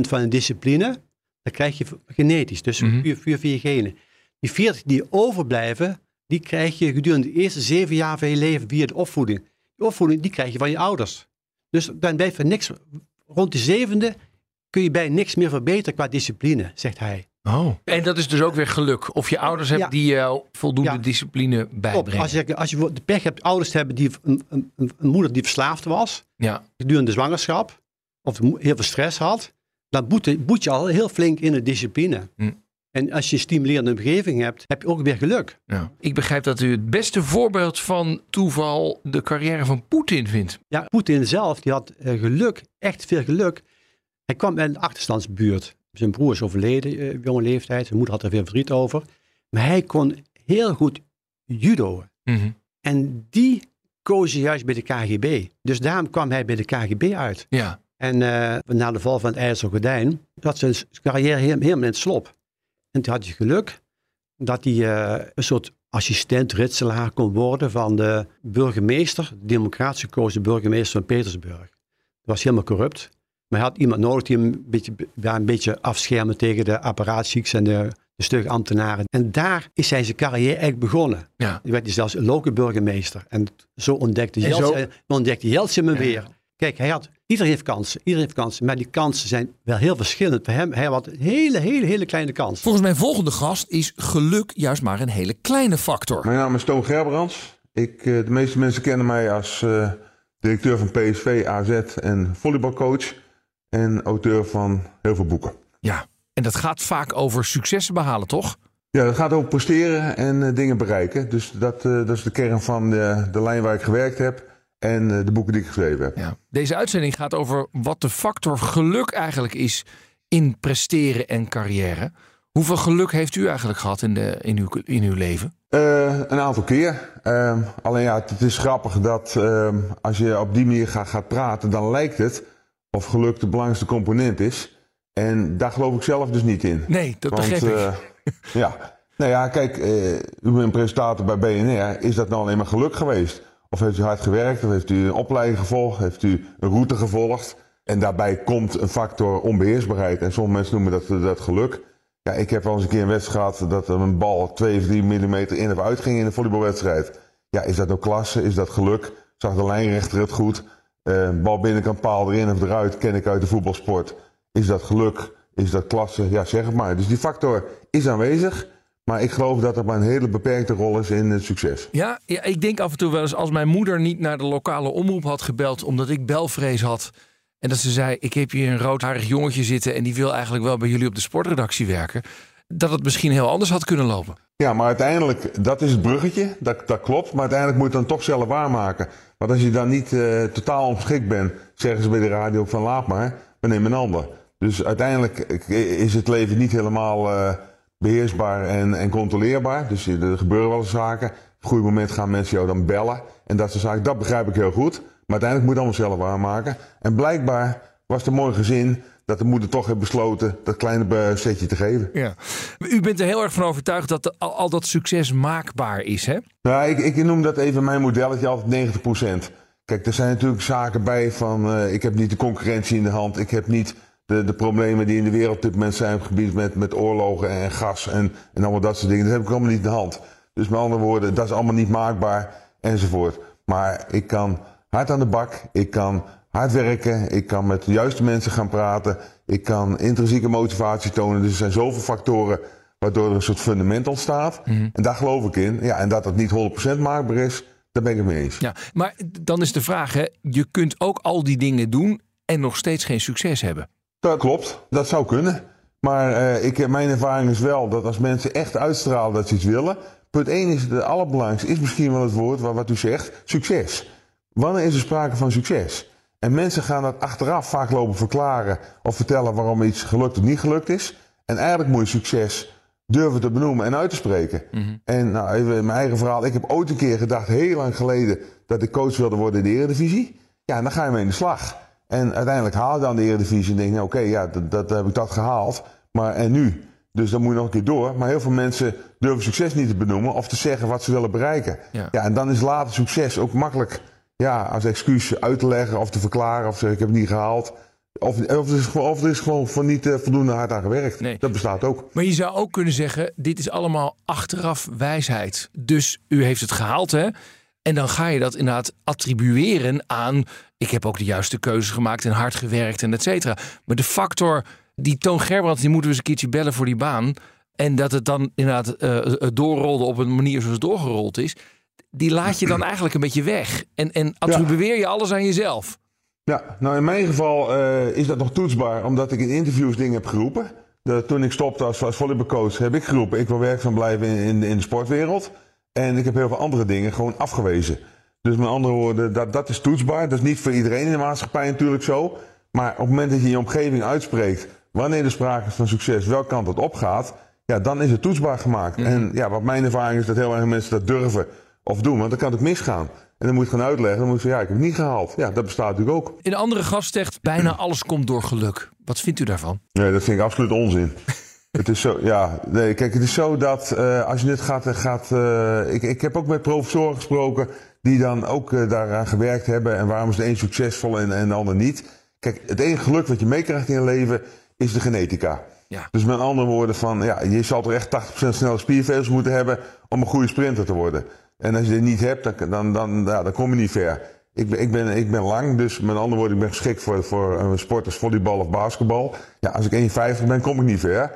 [0.00, 1.00] van de discipline,
[1.42, 3.00] dat krijg je genetisch, dus Mhm.
[3.02, 3.96] via, via, via genen.
[4.40, 8.68] Die 40 die overblijven, die krijg je gedurende de eerste zeven jaar van je leven
[8.68, 9.38] via de opvoeding.
[9.76, 11.26] Die opvoeding, die krijg je van je ouders.
[11.70, 12.70] Dus dan blijft er niks,
[13.26, 14.14] rond de zevende
[14.70, 17.24] kun je bij niks meer verbeteren qua discipline, zegt hij.
[17.42, 17.74] Oh.
[17.84, 19.14] En dat is dus ook weer geluk.
[19.16, 19.92] Of je ouders hebben Ja.
[19.92, 20.96] die je voldoende Ja.
[20.98, 22.20] discipline bijbrengen.
[22.22, 25.32] Als je, als je de pech hebt ouders te hebben die een, een, een, moeder
[25.32, 26.64] die verslaafd was, Ja.
[26.76, 27.82] gedurende de zwangerschap,
[28.22, 29.52] of heel veel stress had,
[29.88, 32.28] dan boet, boet je al heel flink in de discipline.
[32.36, 32.50] Hm.
[32.90, 35.58] En als je een stimulerende omgeving hebt, heb je ook weer geluk.
[35.66, 35.92] Ja.
[36.00, 40.58] Ik begrijp dat u het beste voorbeeld van toeval de carrière van Poetin vindt.
[40.68, 43.62] Ja, Poetin zelf, die had eh, geluk, echt veel geluk.
[44.24, 45.76] Hij kwam uit een achterstandsbuurt.
[45.92, 47.86] Zijn broer is overleden eh, op jonge leeftijd.
[47.86, 49.02] Zijn moeder had er veel verdriet over.
[49.50, 51.00] Maar hij kon heel goed
[51.44, 52.04] judo.
[52.24, 52.50] Mhm.
[52.80, 53.62] En die
[54.02, 55.46] koos hij juist bij de KGB.
[55.62, 57.46] Dus daarom kwam hij bij de KGB uit.
[57.48, 57.80] Ja.
[57.96, 61.96] En eh, na de val van het IJzeren Gordijn had zijn carrière helemaal in het
[61.96, 62.38] slop.
[62.90, 63.80] En toen had hij geluk
[64.36, 70.92] dat hij eh, een soort assistent-ritselaar kon worden van de burgemeester, de democratisch gekozen burgemeester
[70.92, 71.58] van Petersburg.
[71.58, 71.68] Dat
[72.24, 73.10] was helemaal corrupt.
[73.48, 76.80] Maar hij had iemand nodig die hem een beetje, ja, een beetje afschermen tegen de
[76.80, 79.04] apparatchiks en de, de stugge ambtenaren.
[79.10, 81.28] En daar is hij zijn carrière eigenlijk begonnen.
[81.36, 81.60] Ja.
[81.62, 83.24] Hij werd hij zelfs een lokale burgemeester.
[83.28, 86.24] En zo ontdekte Jeltsin, ontdekte Jeltsin hem weer.
[86.56, 88.66] Kijk, hij had, iedereen heeft kansen, iedereen heeft kansen.
[88.66, 90.44] Maar die kansen zijn wel heel verschillend.
[90.44, 92.60] Voor hem, hij had een hele, hele, hele kleine kans.
[92.60, 96.24] Volgens mijn volgende gast is geluk juist maar een hele kleine factor.
[96.24, 97.60] Mijn naam is Toon Gerbrands.
[97.72, 99.90] Ik, eh, de meeste mensen kennen mij als eh,
[100.38, 103.14] directeur van PSV, AZ en volleybalcoach.
[103.68, 105.52] En auteur van heel veel boeken.
[105.80, 106.06] Ja.
[106.32, 108.56] En dat gaat vaak over successen behalen, toch?
[108.90, 111.30] Ja, dat gaat over presteren en eh, dingen bereiken.
[111.30, 114.49] Dus dat, eh, dat is de kern van de, de lijn waar ik gewerkt heb.
[114.80, 116.16] En eh, de boeken die ik geschreven heb.
[116.16, 116.36] Ja.
[116.50, 119.84] Deze uitzending gaat over wat de factor geluk eigenlijk is
[120.28, 122.12] in presteren en carrière.
[122.50, 125.54] Hoeveel geluk heeft u eigenlijk gehad in, de, in, uw, in uw leven?
[125.68, 127.10] Eh, een aantal keer.
[127.22, 131.08] Ehm, alleen ja, het, het is grappig dat ehm, als je op die manier gaat,
[131.08, 132.42] gaat praten, dan lijkt het
[132.90, 134.78] of geluk de belangrijkste component is.
[135.12, 136.84] En daar geloof ik zelf dus niet in.
[136.88, 137.78] Nee, dat Want, begrijp ik.
[137.78, 138.76] eh, ja.
[139.16, 139.76] Nou ja, kijk,
[140.42, 142.02] u bent presentator bij BNR.
[142.02, 143.42] Is dat nou alleen maar geluk geweest?
[143.70, 144.64] Of heeft u hard gewerkt?
[144.64, 145.98] Of heeft u een opleiding gevolgd?
[145.98, 147.56] Heeft u een route gevolgd?
[147.84, 150.20] En daarbij komt een factor onbeheersbaarheid.
[150.20, 151.80] En sommige mensen noemen dat, dat geluk.
[152.22, 154.84] Ja, ik heb wel eens een keer een wedstrijd gehad dat een bal 2 of
[154.84, 157.20] 3 millimeter in of uit ging in een volleybalwedstrijd.
[157.48, 158.42] Ja, is dat nou klasse?
[158.42, 159.12] Is dat geluk?
[159.36, 160.64] Zag de lijnrechter het goed?
[161.02, 164.14] Eh, bal binnenkant paal erin of eruit, ken ik uit de voetbalsport.
[164.52, 165.32] Is dat geluk?
[165.54, 166.30] Is dat klasse?
[166.30, 166.96] Ja, zeg het maar.
[166.96, 168.66] Dus die factor is aanwezig.
[169.10, 171.88] Maar ik geloof dat er maar een hele beperkte rol is in het succes.
[171.92, 174.44] Ja, ja, ik denk af en toe wel eens als mijn moeder niet naar de
[174.44, 177.10] lokale omroep had gebeld omdat ik belvrees had.
[177.58, 180.64] En dat ze zei, ik heb hier een roodharig jongetje zitten en die wil eigenlijk
[180.64, 182.22] wel bij jullie op de sportredactie werken.
[182.68, 184.34] Dat het misschien heel anders had kunnen lopen.
[184.56, 187.32] Ja, maar uiteindelijk, dat is het bruggetje, dat, dat klopt.
[187.32, 189.08] Maar uiteindelijk moet je het dan toch zelf waarmaken.
[189.38, 192.82] Want als je dan niet eh, totaal ongeschikt bent, zeggen ze bij de radio van
[192.82, 194.28] laat maar, we nemen een ander.
[194.58, 197.54] Dus uiteindelijk is het leven niet helemaal eh,
[198.04, 199.88] beheersbaar en, en controleerbaar.
[199.88, 201.28] Dus er gebeuren wel eens zaken.
[201.28, 203.22] Op een goed moment gaan mensen jou dan bellen.
[203.46, 205.00] En dat soort zaken, dat begrijp ik heel goed.
[205.00, 206.76] Maar uiteindelijk moet je het allemaal zelf waarmaken.
[207.00, 211.32] En blijkbaar was het een mooi gezin dat de moeder toch heeft besloten dat kleine
[211.36, 212.10] setje te geven.
[212.12, 212.34] Ja.
[212.78, 216.26] U bent er heel erg van overtuigd dat de- al, al dat succes maakbaar is,
[216.26, 216.36] hè?
[216.62, 218.90] Nou, ik, ik noem dat even mijn modelletje altijd
[219.50, 219.52] 90%.
[219.84, 221.72] Kijk, er zijn natuurlijk zaken bij van...
[221.72, 223.38] eh, ik heb niet de concurrentie in de hand.
[223.38, 223.94] Ik heb niet
[224.30, 226.14] de, de problemen die in de wereld op dit moment zijn...
[226.14, 229.24] op het gebied met, met oorlogen en gas en, en allemaal dat soort dingen.
[229.24, 230.20] Dat heb ik allemaal niet in de hand.
[230.54, 233.38] Dus met andere woorden, dat is allemaal niet maakbaar enzovoort.
[233.64, 235.62] Maar ik kan hard aan de bak.
[235.72, 237.30] Ik kan hard werken.
[237.30, 239.16] Ik kan met de juiste mensen gaan praten.
[239.46, 241.42] Ik kan intrinsieke motivatie tonen.
[241.42, 242.60] Dus er zijn zoveel factoren
[242.98, 244.60] waardoor er een soort fundament ontstaat.
[244.64, 245.78] En daar geloof ik in.
[245.82, 246.50] Ja, en dat het niet
[246.96, 248.58] 100% maakbaar is, daar ben ik het mee eens.
[248.58, 252.60] Ja, maar dan is de vraag, hè, je kunt ook al die dingen doen en
[252.60, 253.88] nog steeds geen succes hebben.
[254.20, 255.62] Dat klopt, dat zou kunnen.
[256.00, 259.64] Maar eh, ik, mijn ervaring is wel dat als mensen echt uitstralen dat ze iets
[259.64, 259.96] willen.
[260.30, 264.10] Punt 1 is het allerbelangrijkste, is misschien wel het woord wat, wat u zegt: succes.
[264.52, 266.10] Wanneer is er sprake van succes?
[266.38, 270.60] En mensen gaan dat achteraf vaak lopen verklaren of vertellen waarom iets gelukt of niet
[270.60, 271.16] gelukt is.
[271.44, 274.62] En eigenlijk moet je succes durven te benoemen en uit te spreken.
[275.04, 276.44] En nou, even mijn eigen verhaal.
[276.44, 279.66] Ik heb ooit een keer gedacht, heel lang geleden, dat ik coach wilde worden in
[279.66, 280.40] de Eredivisie.
[280.64, 281.76] Ja, en dan ga je mee in de slag.
[282.10, 284.90] En uiteindelijk haal je dan de Eredivisie en denk je, nou, oké, ja, dat, dat
[284.90, 285.82] heb ik dat gehaald.
[286.12, 286.84] Maar en nu?
[287.12, 288.14] Dus dan moet je nog een keer door.
[288.16, 291.30] Maar heel veel mensen durven succes niet te benoemen of te zeggen wat ze willen
[291.30, 291.78] bereiken.
[291.92, 292.08] Ja.
[292.10, 294.00] Ja, en dan is later succes ook makkelijk
[294.36, 297.28] ja, als excuus uit te leggen of te verklaren of zeggen ik heb het niet
[297.28, 297.72] gehaald.
[298.18, 300.82] Of, of, er, is gewoon, of er is gewoon voor niet eh, voldoende hard aan
[300.82, 301.20] gewerkt.
[301.20, 301.38] Nee.
[301.38, 302.04] Dat bestaat ook.
[302.12, 305.68] Maar je zou ook kunnen zeggen, dit is allemaal achteraf wijsheid.
[305.78, 307.28] Dus u heeft het gehaald, hè?
[307.82, 310.44] En dan ga je dat inderdaad attribueren aan...
[310.80, 313.56] ik heb ook de juiste keuze gemaakt en hard gewerkt en et cetera.
[313.84, 314.64] Maar de factor
[314.94, 317.32] Die Toon Gerbrands, die moeten we eens een keertje bellen voor die baan.
[317.74, 321.56] En dat het dan inderdaad eh, doorrolde op een manier zoals het doorgerold is.
[322.10, 323.84] Die laat je dan eigenlijk een beetje weg.
[323.94, 325.98] En, en attribueer je alles aan jezelf.
[326.44, 330.12] Ja, nou in mijn geval eh, is dat nog toetsbaar, omdat ik in interviews dingen
[330.12, 330.70] heb geroepen.
[331.02, 334.36] De, toen ik stopte als, als volleybalcoach heb ik geroepen, ik wil werkzaam blijven in,
[334.36, 335.50] in, in de sportwereld.
[335.92, 337.98] En ik heb heel veel andere dingen gewoon afgewezen.
[338.42, 340.28] Dus met andere woorden, dat, dat is toetsbaar.
[340.28, 342.38] Dat is niet voor iedereen in de maatschappij natuurlijk zo.
[342.70, 345.88] Maar op het moment dat je in je omgeving uitspreekt wanneer er sprake is van
[345.88, 347.34] succes, welke kant het opgaat,
[347.66, 348.96] ja, dan is het toetsbaar gemaakt.
[348.96, 349.06] Mhm.
[349.06, 351.46] En ja, wat mijn ervaring is dat heel erg mensen dat durven
[351.82, 353.08] of doen, want dan kan het misgaan.
[353.38, 354.18] En dan moet je gaan uitleggen.
[354.18, 355.34] Dan moet je zeggen, ja, ik heb het niet gehaald.
[355.36, 356.38] Ja, dat bestaat natuurlijk ook.
[356.42, 358.88] Een andere gast zegt, bijna alles komt door geluk.
[359.04, 359.80] Wat vindt u daarvan?
[359.92, 361.12] Nee, dat vind ik absoluut onzin.
[361.78, 364.86] het is zo, ja, nee, kijk, het is zo dat eh, als je dit gaat,
[364.86, 367.68] gaat eh, ik, ik heb ook met professoren gesproken
[368.00, 371.48] die dan ook eh, daaraan gewerkt hebben en waarom is de een succesvol en, en
[371.48, 372.04] de ander niet.
[372.38, 374.42] Kijk, het enige geluk wat je meekrijgt in je leven
[374.76, 375.62] is de genetica.
[375.88, 376.08] Ja.
[376.10, 378.08] Dus met andere woorden van, ja, je zal toch echt
[378.44, 381.24] 80% snelle spiervezels moeten hebben om een goede sprinter te worden.
[381.58, 384.20] En als je dit niet hebt, dan, dan, dan, ja, dan kom je niet ver.
[384.54, 387.24] Ik ben, ik, ben, ik ben lang, dus met andere woorden, ik ben geschikt voor,
[387.24, 389.34] voor een sport als volleybal of basketbal.
[389.60, 390.10] Ja, als ik
[390.40, 391.32] 1,50 ben, kom ik niet ver.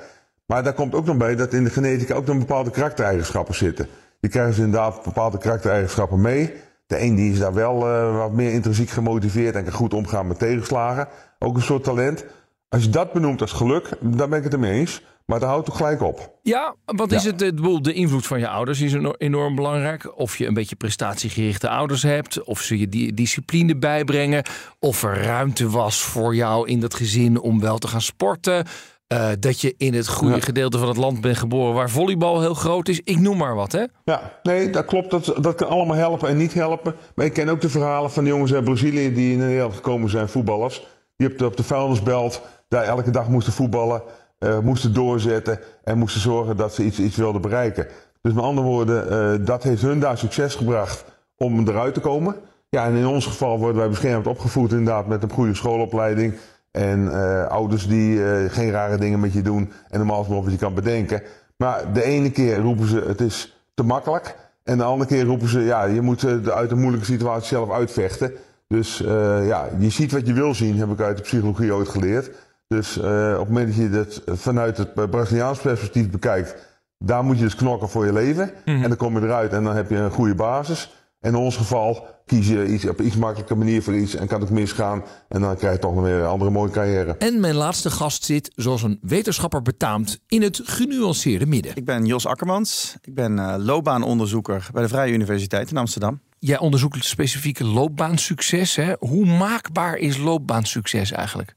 [0.47, 3.89] Maar daar komt ook nog bij dat in de genetica ook nog bepaalde karaktereigenschappen zitten.
[4.25, 6.53] Je krijgt dus inderdaad bepaalde karaktereigenschappen mee.
[6.87, 10.27] De een die is daar wel uh, wat meer intrinsiek gemotiveerd en kan goed omgaan
[10.27, 11.09] met tegenslagen.
[11.39, 12.25] Ook een soort talent.
[12.69, 15.03] Als je dat benoemt als geluk, dan ben ik het ermee eens.
[15.27, 16.39] Maar daar houdt toch gelijk op.
[16.43, 17.39] Ja, wat is het?
[17.39, 20.19] De, de invloed van je ouders is enorm belangrijk.
[20.19, 22.43] Of je een beetje prestatiegerichte ouders hebt.
[22.43, 24.45] Of ze je die discipline bijbrengen.
[24.79, 28.67] Of er ruimte was voor jou in dat gezin om wel te gaan sporten.
[29.13, 30.41] Uh, dat je in het goede Ja.
[30.41, 33.01] gedeelte van het land bent geboren waar volleybal heel groot is.
[33.05, 33.85] Ik noem maar wat, hè?
[34.05, 35.11] Ja, nee, dat klopt.
[35.11, 36.95] Dat, dat kan allemaal helpen en niet helpen.
[37.15, 40.11] Maar ik ken ook de verhalen van de jongens uit Brazilië die in Nederland gekomen
[40.11, 40.87] zijn, voetballers.
[41.17, 44.03] Die op de, op de vuilnisbelt daar elke dag moesten voetballen,
[44.39, 47.87] eh, moesten doorzetten en moesten zorgen dat ze iets, iets wilden bereiken.
[48.23, 51.05] Dus met andere woorden, eh, dat heeft hun daar succes gebracht
[51.37, 52.37] om eruit te komen.
[52.69, 56.35] Ja, en in ons geval worden wij beschermd opgevoed inderdaad met een goede schoolopleiding.
[56.75, 60.57] En eh, ouders die eh, geen rare dingen met je doen en normaal wat je
[60.59, 61.23] kan bedenken.
[61.57, 64.37] Maar de ene keer roepen ze het is te makkelijk.
[64.65, 67.71] En de andere keer roepen ze ja, je moet eh, uit een moeilijke situatie zelf
[67.71, 68.33] uitvechten.
[68.69, 68.99] Dus
[69.43, 72.31] ja, je ziet wat je wil zien, heb ik uit de psychologie ooit geleerd.
[72.69, 73.05] Dus op
[73.39, 76.55] het moment dat je dat vanuit het Braziliaans perspectief bekijkt,
[76.99, 78.51] daar moet je dus knokken voor je leven.
[78.65, 81.04] En dan kom je eruit en dan heb je een goede basis.
[81.25, 84.27] En in ons geval kies je iets, op een iets makkelijke manier voor iets en
[84.27, 85.05] kan het misgaan.
[85.29, 87.17] En dan krijg je toch nog weer een andere mooie carrière.
[87.17, 91.77] En mijn laatste gast zit, zoals een wetenschapper betaamt, in het genuanceerde midden.
[91.77, 92.97] Ik ben Jos Akkermans.
[93.03, 96.21] Ik ben eh, loopbaanonderzoeker bij de Vrije Universiteit in Amsterdam.
[96.39, 98.77] Jij onderzoekt het specifieke loopbaansucces.
[98.77, 98.93] Hè?
[98.99, 101.55] Hoe maakbaar is loopbaansucces eigenlijk?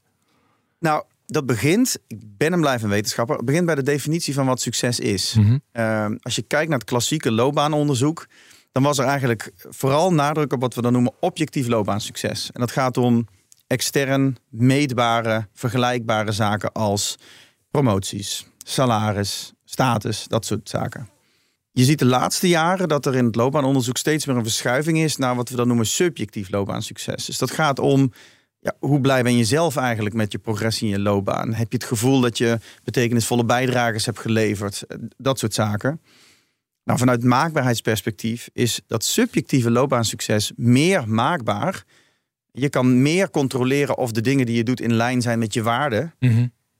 [0.78, 4.46] Nou, dat begint, ik ben en blijf een wetenschapper, het begint bij de definitie van
[4.46, 5.34] wat succes is.
[5.38, 5.58] Mhm.
[5.72, 8.26] Eh, als je kijkt naar het klassieke loopbaanonderzoek,
[8.72, 12.50] dan was er eigenlijk vooral nadruk op wat we dan noemen objectief loopbaansucces.
[12.52, 13.26] En dat gaat om
[13.66, 17.16] extern meetbare, vergelijkbare zaken als
[17.70, 21.08] promoties, salaris, status, dat soort zaken.
[21.72, 25.16] Je ziet de laatste jaren dat er in het loopbaanonderzoek steeds meer een verschuiving is
[25.16, 27.24] naar wat we dan noemen subjectief loopbaansucces.
[27.24, 28.12] Dus dat gaat om
[28.60, 31.54] ja, hoe blij ben je zelf eigenlijk met je progressie in je loopbaan?
[31.54, 34.84] Heb je het gevoel dat je betekenisvolle bijdrages hebt geleverd?
[35.16, 36.00] Dat soort zaken.
[36.88, 41.84] Nou, vanuit maakbaarheidsperspectief is dat subjectieve loopbaansucces meer maakbaar.
[42.52, 45.62] Je kan meer controleren of de dingen die je doet in lijn zijn met je
[45.62, 46.14] waarden,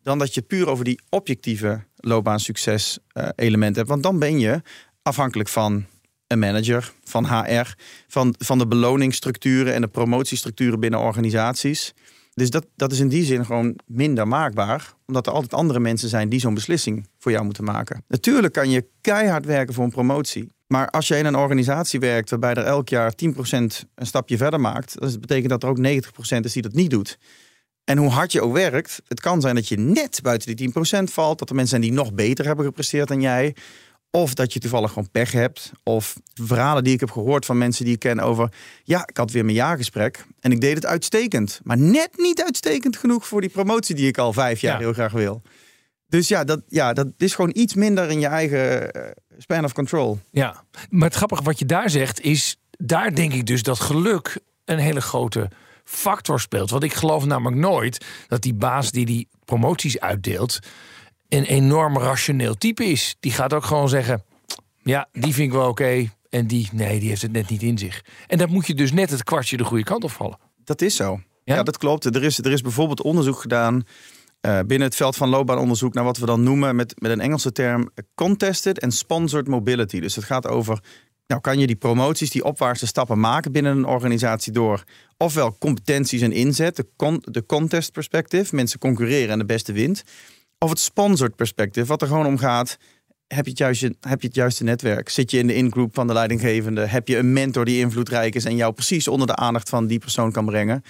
[0.03, 3.89] dan dat je puur over die objectieve loopbaansucces eh, element hebt.
[3.89, 4.63] Want dan ben je
[5.03, 5.87] afhankelijk van
[6.27, 7.75] een manager, van HR,
[8.07, 11.95] van, van de beloningsstructuren en de promotiestructuren binnen organisaties.
[12.39, 16.09] Dus dat, dat is in die zin gewoon minder maakbaar, omdat er altijd andere mensen
[16.09, 18.05] zijn die zo'n beslissing voor jou moeten maken.
[18.09, 20.53] Natuurlijk kan je keihard werken voor een promotie.
[20.67, 23.15] Maar als je in een organisatie werkt waarbij er elk jaar 10%
[23.95, 27.19] een stapje verder maakt, dat betekent dat er ook 90% is die dat niet doet.
[27.85, 30.73] En hoe hard je ook werkt, het kan zijn dat je net buiten die 10%
[31.05, 31.39] valt.
[31.39, 33.55] Dat er mensen zijn die nog beter hebben gepresteerd dan jij.
[34.11, 35.73] Of dat je toevallig gewoon pech hebt.
[35.83, 38.53] Of verhalen die ik heb gehoord van mensen die ik ken over...
[38.85, 41.61] ja, ik had weer mijn jaargesprek en ik deed het uitstekend.
[41.63, 44.79] Maar net niet uitstekend genoeg voor die promotie die ik al vijf jaar Ja.
[44.79, 45.43] heel graag wil.
[46.07, 49.03] Dus ja dat, ja, dat is gewoon iets minder in je eigen eh,
[49.39, 50.19] span of control.
[50.31, 54.39] Ja, maar het grappige wat je daar zegt is, daar denk ik dus dat geluk
[54.65, 55.51] een hele grote
[55.85, 56.71] factor speelt.
[56.71, 60.59] Want ik geloof namelijk nooit dat die baas die die promoties uitdeelt
[61.29, 63.17] een enorm rationeel type is.
[63.21, 64.23] Die gaat ook gewoon zeggen,
[64.83, 67.79] ja, die vind ik wel oké en die, nee, die heeft het net niet in
[67.79, 68.05] zich.
[68.27, 70.39] En dat moet je dus net het kwartje de goede kant op vallen.
[70.65, 71.21] Dat is zo.
[71.45, 72.05] Ja, dat klopt.
[72.05, 73.83] Er is, er is bijvoorbeeld onderzoek gedaan
[74.41, 77.53] eh, binnen het veld van loopbaanonderzoek naar wat we dan noemen met, met een Engelse
[77.53, 80.01] term contested en sponsored mobility.
[80.01, 80.83] Dus het gaat over,
[81.27, 84.85] nou kan je die promoties, die opwaartse stappen maken binnen een organisatie door
[85.17, 90.05] ofwel competenties en inzet, de, con, de contest perspective, mensen concurreren en de beste wint,
[90.59, 92.77] of het sponsored perspective, wat er gewoon om gaat,
[93.27, 95.09] heb je, het juiste, heb je het juiste netwerk?
[95.09, 96.87] Zit je in de ingroep van de leidinggevende?
[96.87, 99.99] Heb je een mentor die invloedrijk is en jou precies onder de aandacht van die
[99.99, 100.83] persoon kan brengen?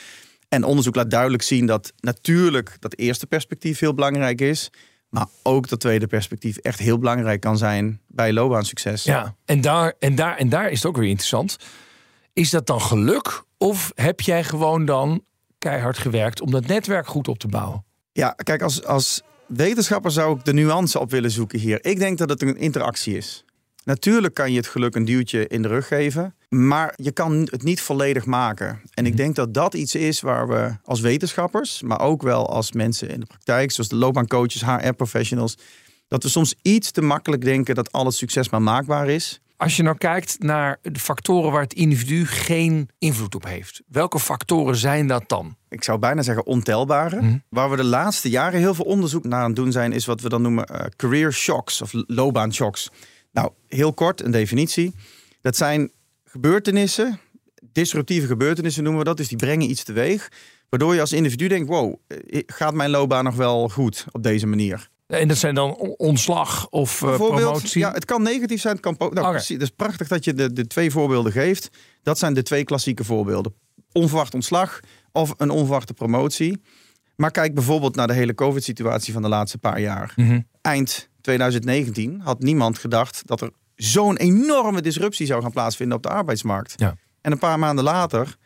[0.49, 4.71] En onderzoek laat duidelijk zien dat natuurlijk dat eerste perspectief heel belangrijk is.
[5.09, 9.05] Maar ook dat tweede perspectief echt heel belangrijk kan zijn bij loopbaansucces.
[9.05, 11.57] Ja, en daar, en, daar, en daar is het ook weer interessant.
[12.33, 13.43] Is dat dan geluk?
[13.59, 15.25] Of heb jij gewoon dan
[15.59, 17.85] keihard gewerkt om dat netwerk goed op te bouwen?
[18.13, 21.85] Ja, kijk, als, als wetenschapper zou ik de nuance op willen zoeken hier.
[21.85, 23.45] Ik denk dat het een interactie is.
[23.85, 27.63] Natuurlijk kan je het geluk een duwtje in de rug geven, maar je kan het
[27.63, 28.81] niet volledig maken.
[28.95, 32.73] En ik denk dat dat iets is waar we als wetenschappers, maar ook wel als
[32.73, 35.57] mensen in de praktijk, zoals de loopbaancoaches, HR-professionals,
[36.09, 39.41] dat we soms iets te makkelijk denken dat alles succes maar maakbaar is.
[39.59, 44.21] Als je nou kijkt naar de factoren waar het individu geen invloed op heeft, welke
[44.21, 45.57] factoren zijn dat dan?
[45.69, 47.43] Ik zou bijna zeggen ontelbare.
[47.49, 50.21] Waar we de laatste jaren heel veel onderzoek naar aan het doen zijn, is wat
[50.21, 52.91] we dan noemen uh, career shocks of loopbaanshocks.
[53.33, 54.95] Nou, heel kort een definitie.
[55.41, 55.91] Dat zijn
[56.25, 57.21] gebeurtenissen,
[57.73, 59.17] disruptieve gebeurtenissen noemen we dat.
[59.17, 60.29] Dus die brengen iets teweeg.
[60.69, 61.95] Waardoor je als individu denkt: wow,
[62.47, 64.89] gaat mijn loopbaan nog wel goed op deze manier?
[65.09, 67.81] En dat zijn dan ontslag of uh, promotie?
[67.81, 68.73] Ja, het kan negatief zijn.
[68.73, 69.31] Het kan nou, okay.
[69.31, 71.71] precies, het is prachtig dat je de, de twee voorbeelden geeft.
[72.03, 73.55] Dat zijn de twee klassieke voorbeelden.
[73.93, 74.81] Onverwacht ontslag
[75.13, 76.63] of een onverwachte promotie.
[77.17, 80.13] Maar kijk bijvoorbeeld naar de hele COVID-situatie van de laatste paar jaar.
[80.17, 80.47] Mm -hmm.
[80.61, 86.09] Eind 2019 had niemand gedacht dat er zo'n enorme disruptie zou gaan plaatsvinden op de
[86.09, 86.75] arbeidsmarkt.
[86.77, 86.95] Ja.
[87.21, 88.37] En een paar maanden later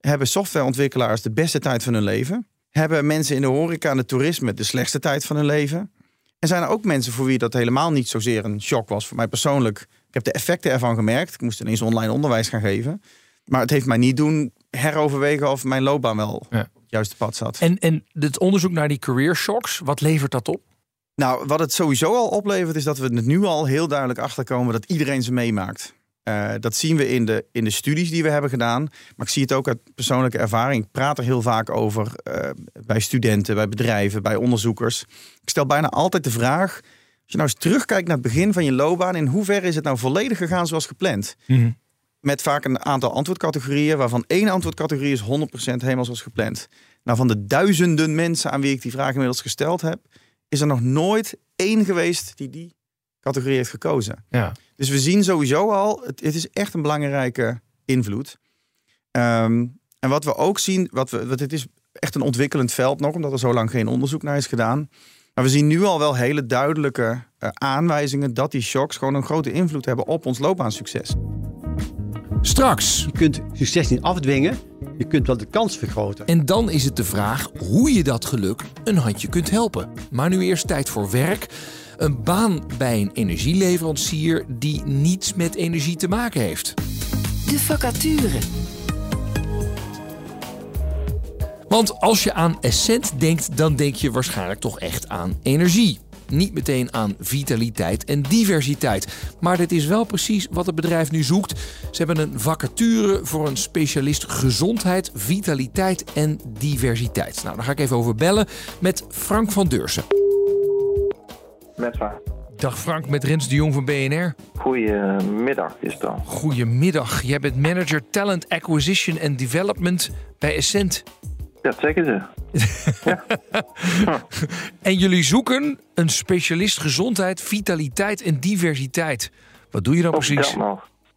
[0.00, 2.46] hebben softwareontwikkelaars de beste tijd van hun leven.
[2.70, 5.92] Hebben mensen in de horeca en het toerisme de slechtste tijd van hun leven.
[6.40, 9.06] En zijn er ook mensen voor wie dat helemaal niet zozeer een shock was.
[9.06, 11.34] Voor mij persoonlijk, ik heb de effecten ervan gemerkt.
[11.34, 13.02] Ik moest ineens online onderwijs gaan geven.
[13.44, 16.58] Maar het heeft mij niet doen heroverwegen of mijn loopbaan wel ja.
[16.58, 17.58] het juiste pad zat.
[17.58, 20.62] En, en het onderzoek naar die career shocks, wat levert dat op?
[21.14, 24.72] Nou, wat het sowieso al oplevert, is dat we er nu al heel duidelijk achterkomen
[24.72, 25.94] dat iedereen ze meemaakt.
[26.30, 28.82] Uh, dat zien we in de, in de studies die we hebben gedaan.
[29.16, 30.84] Maar ik zie het ook uit persoonlijke ervaring.
[30.84, 32.50] Ik praat er heel vaak over uh,
[32.86, 35.02] bij studenten, bij bedrijven, bij onderzoekers.
[35.42, 36.82] Ik stel bijna altijd de vraag: als
[37.24, 39.98] je nou eens terugkijkt naar het begin van je loopbaan, in hoeverre is het nou
[39.98, 41.36] volledig gegaan zoals gepland?
[41.46, 41.78] Mm -hmm.
[42.20, 45.24] Met vaak een aantal antwoordcategorieën, waarvan één antwoordcategorie is 100%
[45.76, 46.68] helemaal zoals gepland.
[47.04, 50.00] Nou, van de duizenden mensen aan wie ik die vraag inmiddels gesteld heb,
[50.48, 52.74] is er nog nooit één geweest die die
[53.20, 54.24] categorie heeft gekozen.
[54.30, 54.52] Ja.
[54.76, 58.38] Dus we zien sowieso al, het, het is echt een belangrijke invloed.
[59.10, 63.00] Um, en wat we ook zien, wat we, wat het is echt een ontwikkelend veld
[63.00, 64.88] nog, omdat er zo lang geen onderzoek naar is gedaan.
[65.34, 67.02] Maar we zien nu al wel hele duidelijke
[67.38, 71.14] uh, aanwijzingen dat die shocks gewoon een grote invloed hebben op ons loopbaansucces.
[72.40, 73.04] Straks.
[73.04, 74.58] Je kunt succes niet afdwingen,
[74.98, 76.26] je kunt wel de kans vergroten.
[76.26, 79.90] En dan is het de vraag hoe je dat geluk een handje kunt helpen.
[80.10, 81.46] Maar nu eerst tijd voor werk.
[82.00, 86.74] Een baan bij een energieleverancier die niets met energie te maken heeft.
[87.46, 88.38] De vacature.
[91.68, 95.98] Want als je aan Essent denkt, dan denk je waarschijnlijk toch echt aan energie.
[96.28, 99.06] Niet meteen aan vitaliteit en diversiteit.
[99.40, 101.60] Maar dit is wel precies wat het bedrijf nu zoekt.
[101.90, 107.40] Ze hebben een vacature voor een specialist gezondheid, vitaliteit en diversiteit.
[107.42, 108.46] Nou, daar ga ik even over bellen
[108.78, 110.29] met Frank van Deursen.
[111.80, 111.98] Met.
[112.56, 114.34] Dag Frank, met Rens de Jong van BNR.
[114.54, 116.18] Goedemiddag is het dan.
[116.24, 117.22] Goedemiddag.
[117.22, 121.04] Jij bent manager Talent Acquisition and Development bij Essent.
[121.62, 122.20] Dat zeggen ze.
[124.04, 124.22] ja.
[124.82, 129.32] En jullie zoeken een specialist gezondheid, vitaliteit en diversiteit.
[129.70, 130.56] Wat doe je dan precies?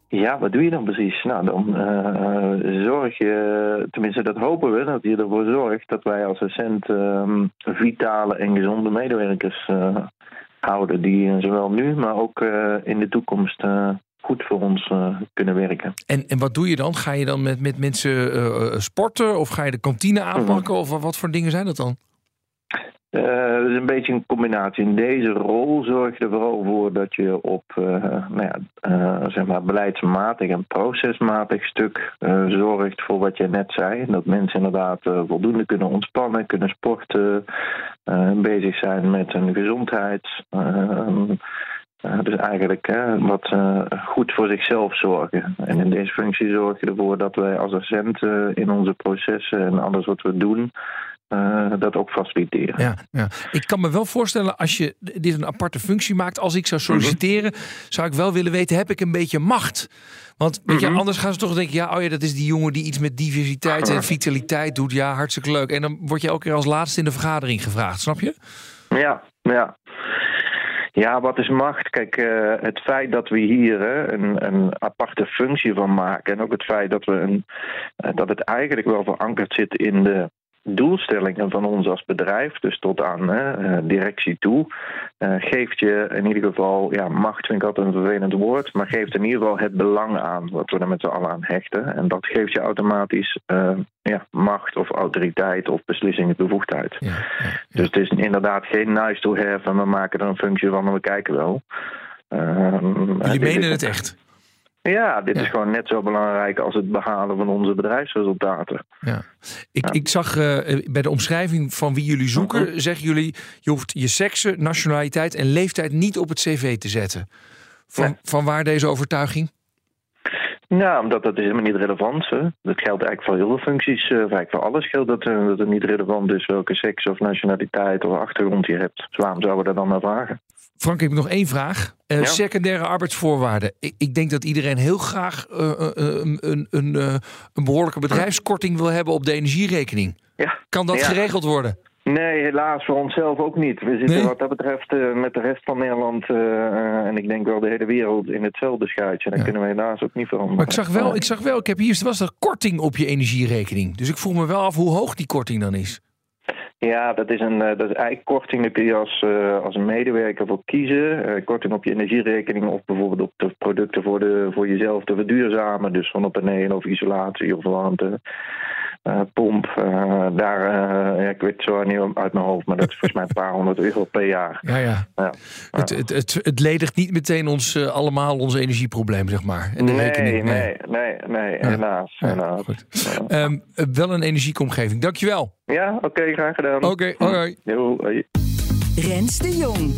[0.07, 1.23] Ja, wat doe je dan precies?
[1.23, 6.25] Nou, dan uh, zorg je, tenminste dat hopen we, dat je ervoor zorgt dat wij
[6.25, 9.95] als Essent uh, vitale en gezonde medewerkers uh,
[10.65, 11.01] houden.
[11.01, 13.63] Die zowel nu, maar ook uh, in de toekomst
[14.21, 15.93] goed voor ons uh, kunnen werken.
[16.05, 16.95] En, en wat doe je dan?
[16.95, 20.73] Ga je dan met, met mensen uh, sporten of ga je de kantine aanpakken?
[20.73, 21.95] Of wat voor dingen zijn dat dan?
[23.15, 24.83] Uh, het is een beetje een combinatie.
[24.83, 29.63] In deze rol zorg je er vooral voor dat je op nou ja, zeg maar
[29.63, 32.13] beleidsmatig en procesmatig stuk
[32.47, 34.05] zorgt voor wat je net zei.
[34.07, 37.45] Dat mensen inderdaad voldoende kunnen ontspannen, kunnen sporten,
[38.35, 40.43] bezig zijn met hun gezondheid.
[40.51, 42.87] Uh, dus eigenlijk
[43.19, 43.55] wat
[44.05, 45.55] goed voor zichzelf zorgen.
[45.57, 48.21] En in deze functie zorg je ervoor dat wij als docent
[48.53, 50.71] in onze processen en alles wat we doen,
[51.33, 52.75] eh, dat ook faciliteren.
[52.81, 56.39] Ja, ja, ik kan me wel voorstellen als je dit een aparte functie maakt.
[56.39, 57.53] Als ik zou solliciteren,
[57.89, 59.87] zou ik wel willen weten: heb ik een beetje macht?
[60.37, 60.97] Want weet je, Mhm.
[60.99, 63.17] anders gaan ze toch denken: ja, oh ja, dat is die jongen die iets met
[63.17, 64.91] diversiteit en vitaliteit doet.
[64.91, 65.71] Ja, hartstikke leuk.
[65.71, 68.35] En dan word je elke keer als laatste in de vergadering gevraagd, snap je?
[68.89, 69.77] Ja, ja.
[70.95, 71.89] Ja, wat is macht?
[71.89, 76.33] Kijk, eh, het feit dat we hier hè, een, een aparte functie van maken.
[76.33, 77.45] En ook het feit dat, we een,
[77.95, 80.29] eh, dat het eigenlijk wel verankerd zit in de
[80.63, 84.65] doelstellingen van ons als bedrijf, dus tot aan hè, eh, directie toe,
[85.17, 88.87] eh, geeft je in ieder geval, ja, macht vind ik altijd een vervelend woord, maar
[88.87, 91.95] geeft in ieder geval het belang aan wat we er met z'n allen aan hechten.
[91.95, 96.97] En dat geeft je automatisch eh, ja, macht of autoriteit of beslissingsbevoegdheid.
[97.69, 100.87] Dus het is inderdaad geen nice to have en we maken er een functie van
[100.87, 101.61] en we kijken wel.
[102.27, 104.22] Ehm, Jullie menen het echt.
[104.89, 108.85] Ja, dit is gewoon net zo belangrijk als het behalen van onze bedrijfsresultaten.
[108.99, 109.21] Ja.
[109.71, 113.91] Ik, ik zag eh, bij de omschrijving van wie jullie zoeken, zeggen jullie: je hoeft
[113.99, 117.27] je seksen, nationaliteit en leeftijd niet op het cv te zetten.
[117.87, 119.51] Van, van waar deze overtuiging?
[120.67, 122.29] Nou, omdat dat is helemaal niet relevant.
[122.29, 122.41] Hè.
[122.61, 124.09] Dat geldt eigenlijk voor heel veel functies.
[124.09, 127.19] eh, eigenlijk voor alles geldt dat, eh, dat het niet relevant is welke seks of
[127.19, 128.95] nationaliteit of achtergrond je hebt.
[128.95, 130.41] Dus waarom zouden we dat dan naar vragen?
[130.83, 131.95] Frank, ik heb nog één vraag.
[132.07, 132.25] Eh, Ja.
[132.25, 133.71] Secundaire arbeidsvoorwaarden.
[133.79, 137.15] Ik, ik denk dat iedereen heel graag eh, eh, een, een, een, eh,
[137.53, 140.17] een behoorlijke bedrijfskorting wil hebben op de energierekening.
[140.35, 140.57] Ja.
[140.69, 141.05] Kan dat Ja.
[141.05, 141.77] geregeld worden?
[142.03, 143.79] Nee, helaas voor onszelf ook niet.
[143.79, 146.25] We zitten wat dat betreft met de rest van Nederland
[147.09, 149.29] en ik denk wel de hele wereld in hetzelfde schuitje.
[149.29, 150.57] Dat kunnen we helaas ook niet veranderen.
[150.57, 153.05] Maar ik zag wel, ik zag wel, ik heb hier was er korting op je
[153.05, 153.97] energierekening.
[153.97, 156.01] Dus ik vroeg me wel af hoe hoog die korting dan is.
[156.85, 158.61] Ja, dat is, een, eh, dat is eigenlijk korting.
[158.61, 161.25] Daar kun je als, eh, als medewerker voor kiezen.
[161.25, 165.15] Eh, korting op je energierekening of bijvoorbeeld op de producten voor, de, voor jezelf te
[165.15, 165.93] verduurzamen.
[165.93, 168.19] Dus zonnepanelen of isolatie of warmte.
[169.03, 172.77] Eh, pomp, eh, daar, eh, ja, ik weet het zo niet uit mijn hoofd, maar
[172.77, 174.59] dat is volgens mij een paar honderd euro per jaar.
[174.61, 175.07] Ja, ja.
[175.15, 175.33] Ja.
[175.71, 179.73] Het, het, het, het ledigt niet meteen ons allemaal ons energieprobleem, zeg maar.
[179.75, 180.43] En de nee, rekening.
[180.43, 182.15] nee, nee, nee, helaas.
[182.19, 182.61] helaas.
[182.89, 183.27] Ja.
[183.27, 185.01] Ehm, eh, wel een energieke omgeving.
[185.01, 185.53] Dankjewel.
[185.65, 186.83] Ja, oké, graag gedaan.
[186.83, 187.55] Oké, hoi.
[187.63, 188.23] Jo, hoi.
[188.95, 189.93] Rens de Jong.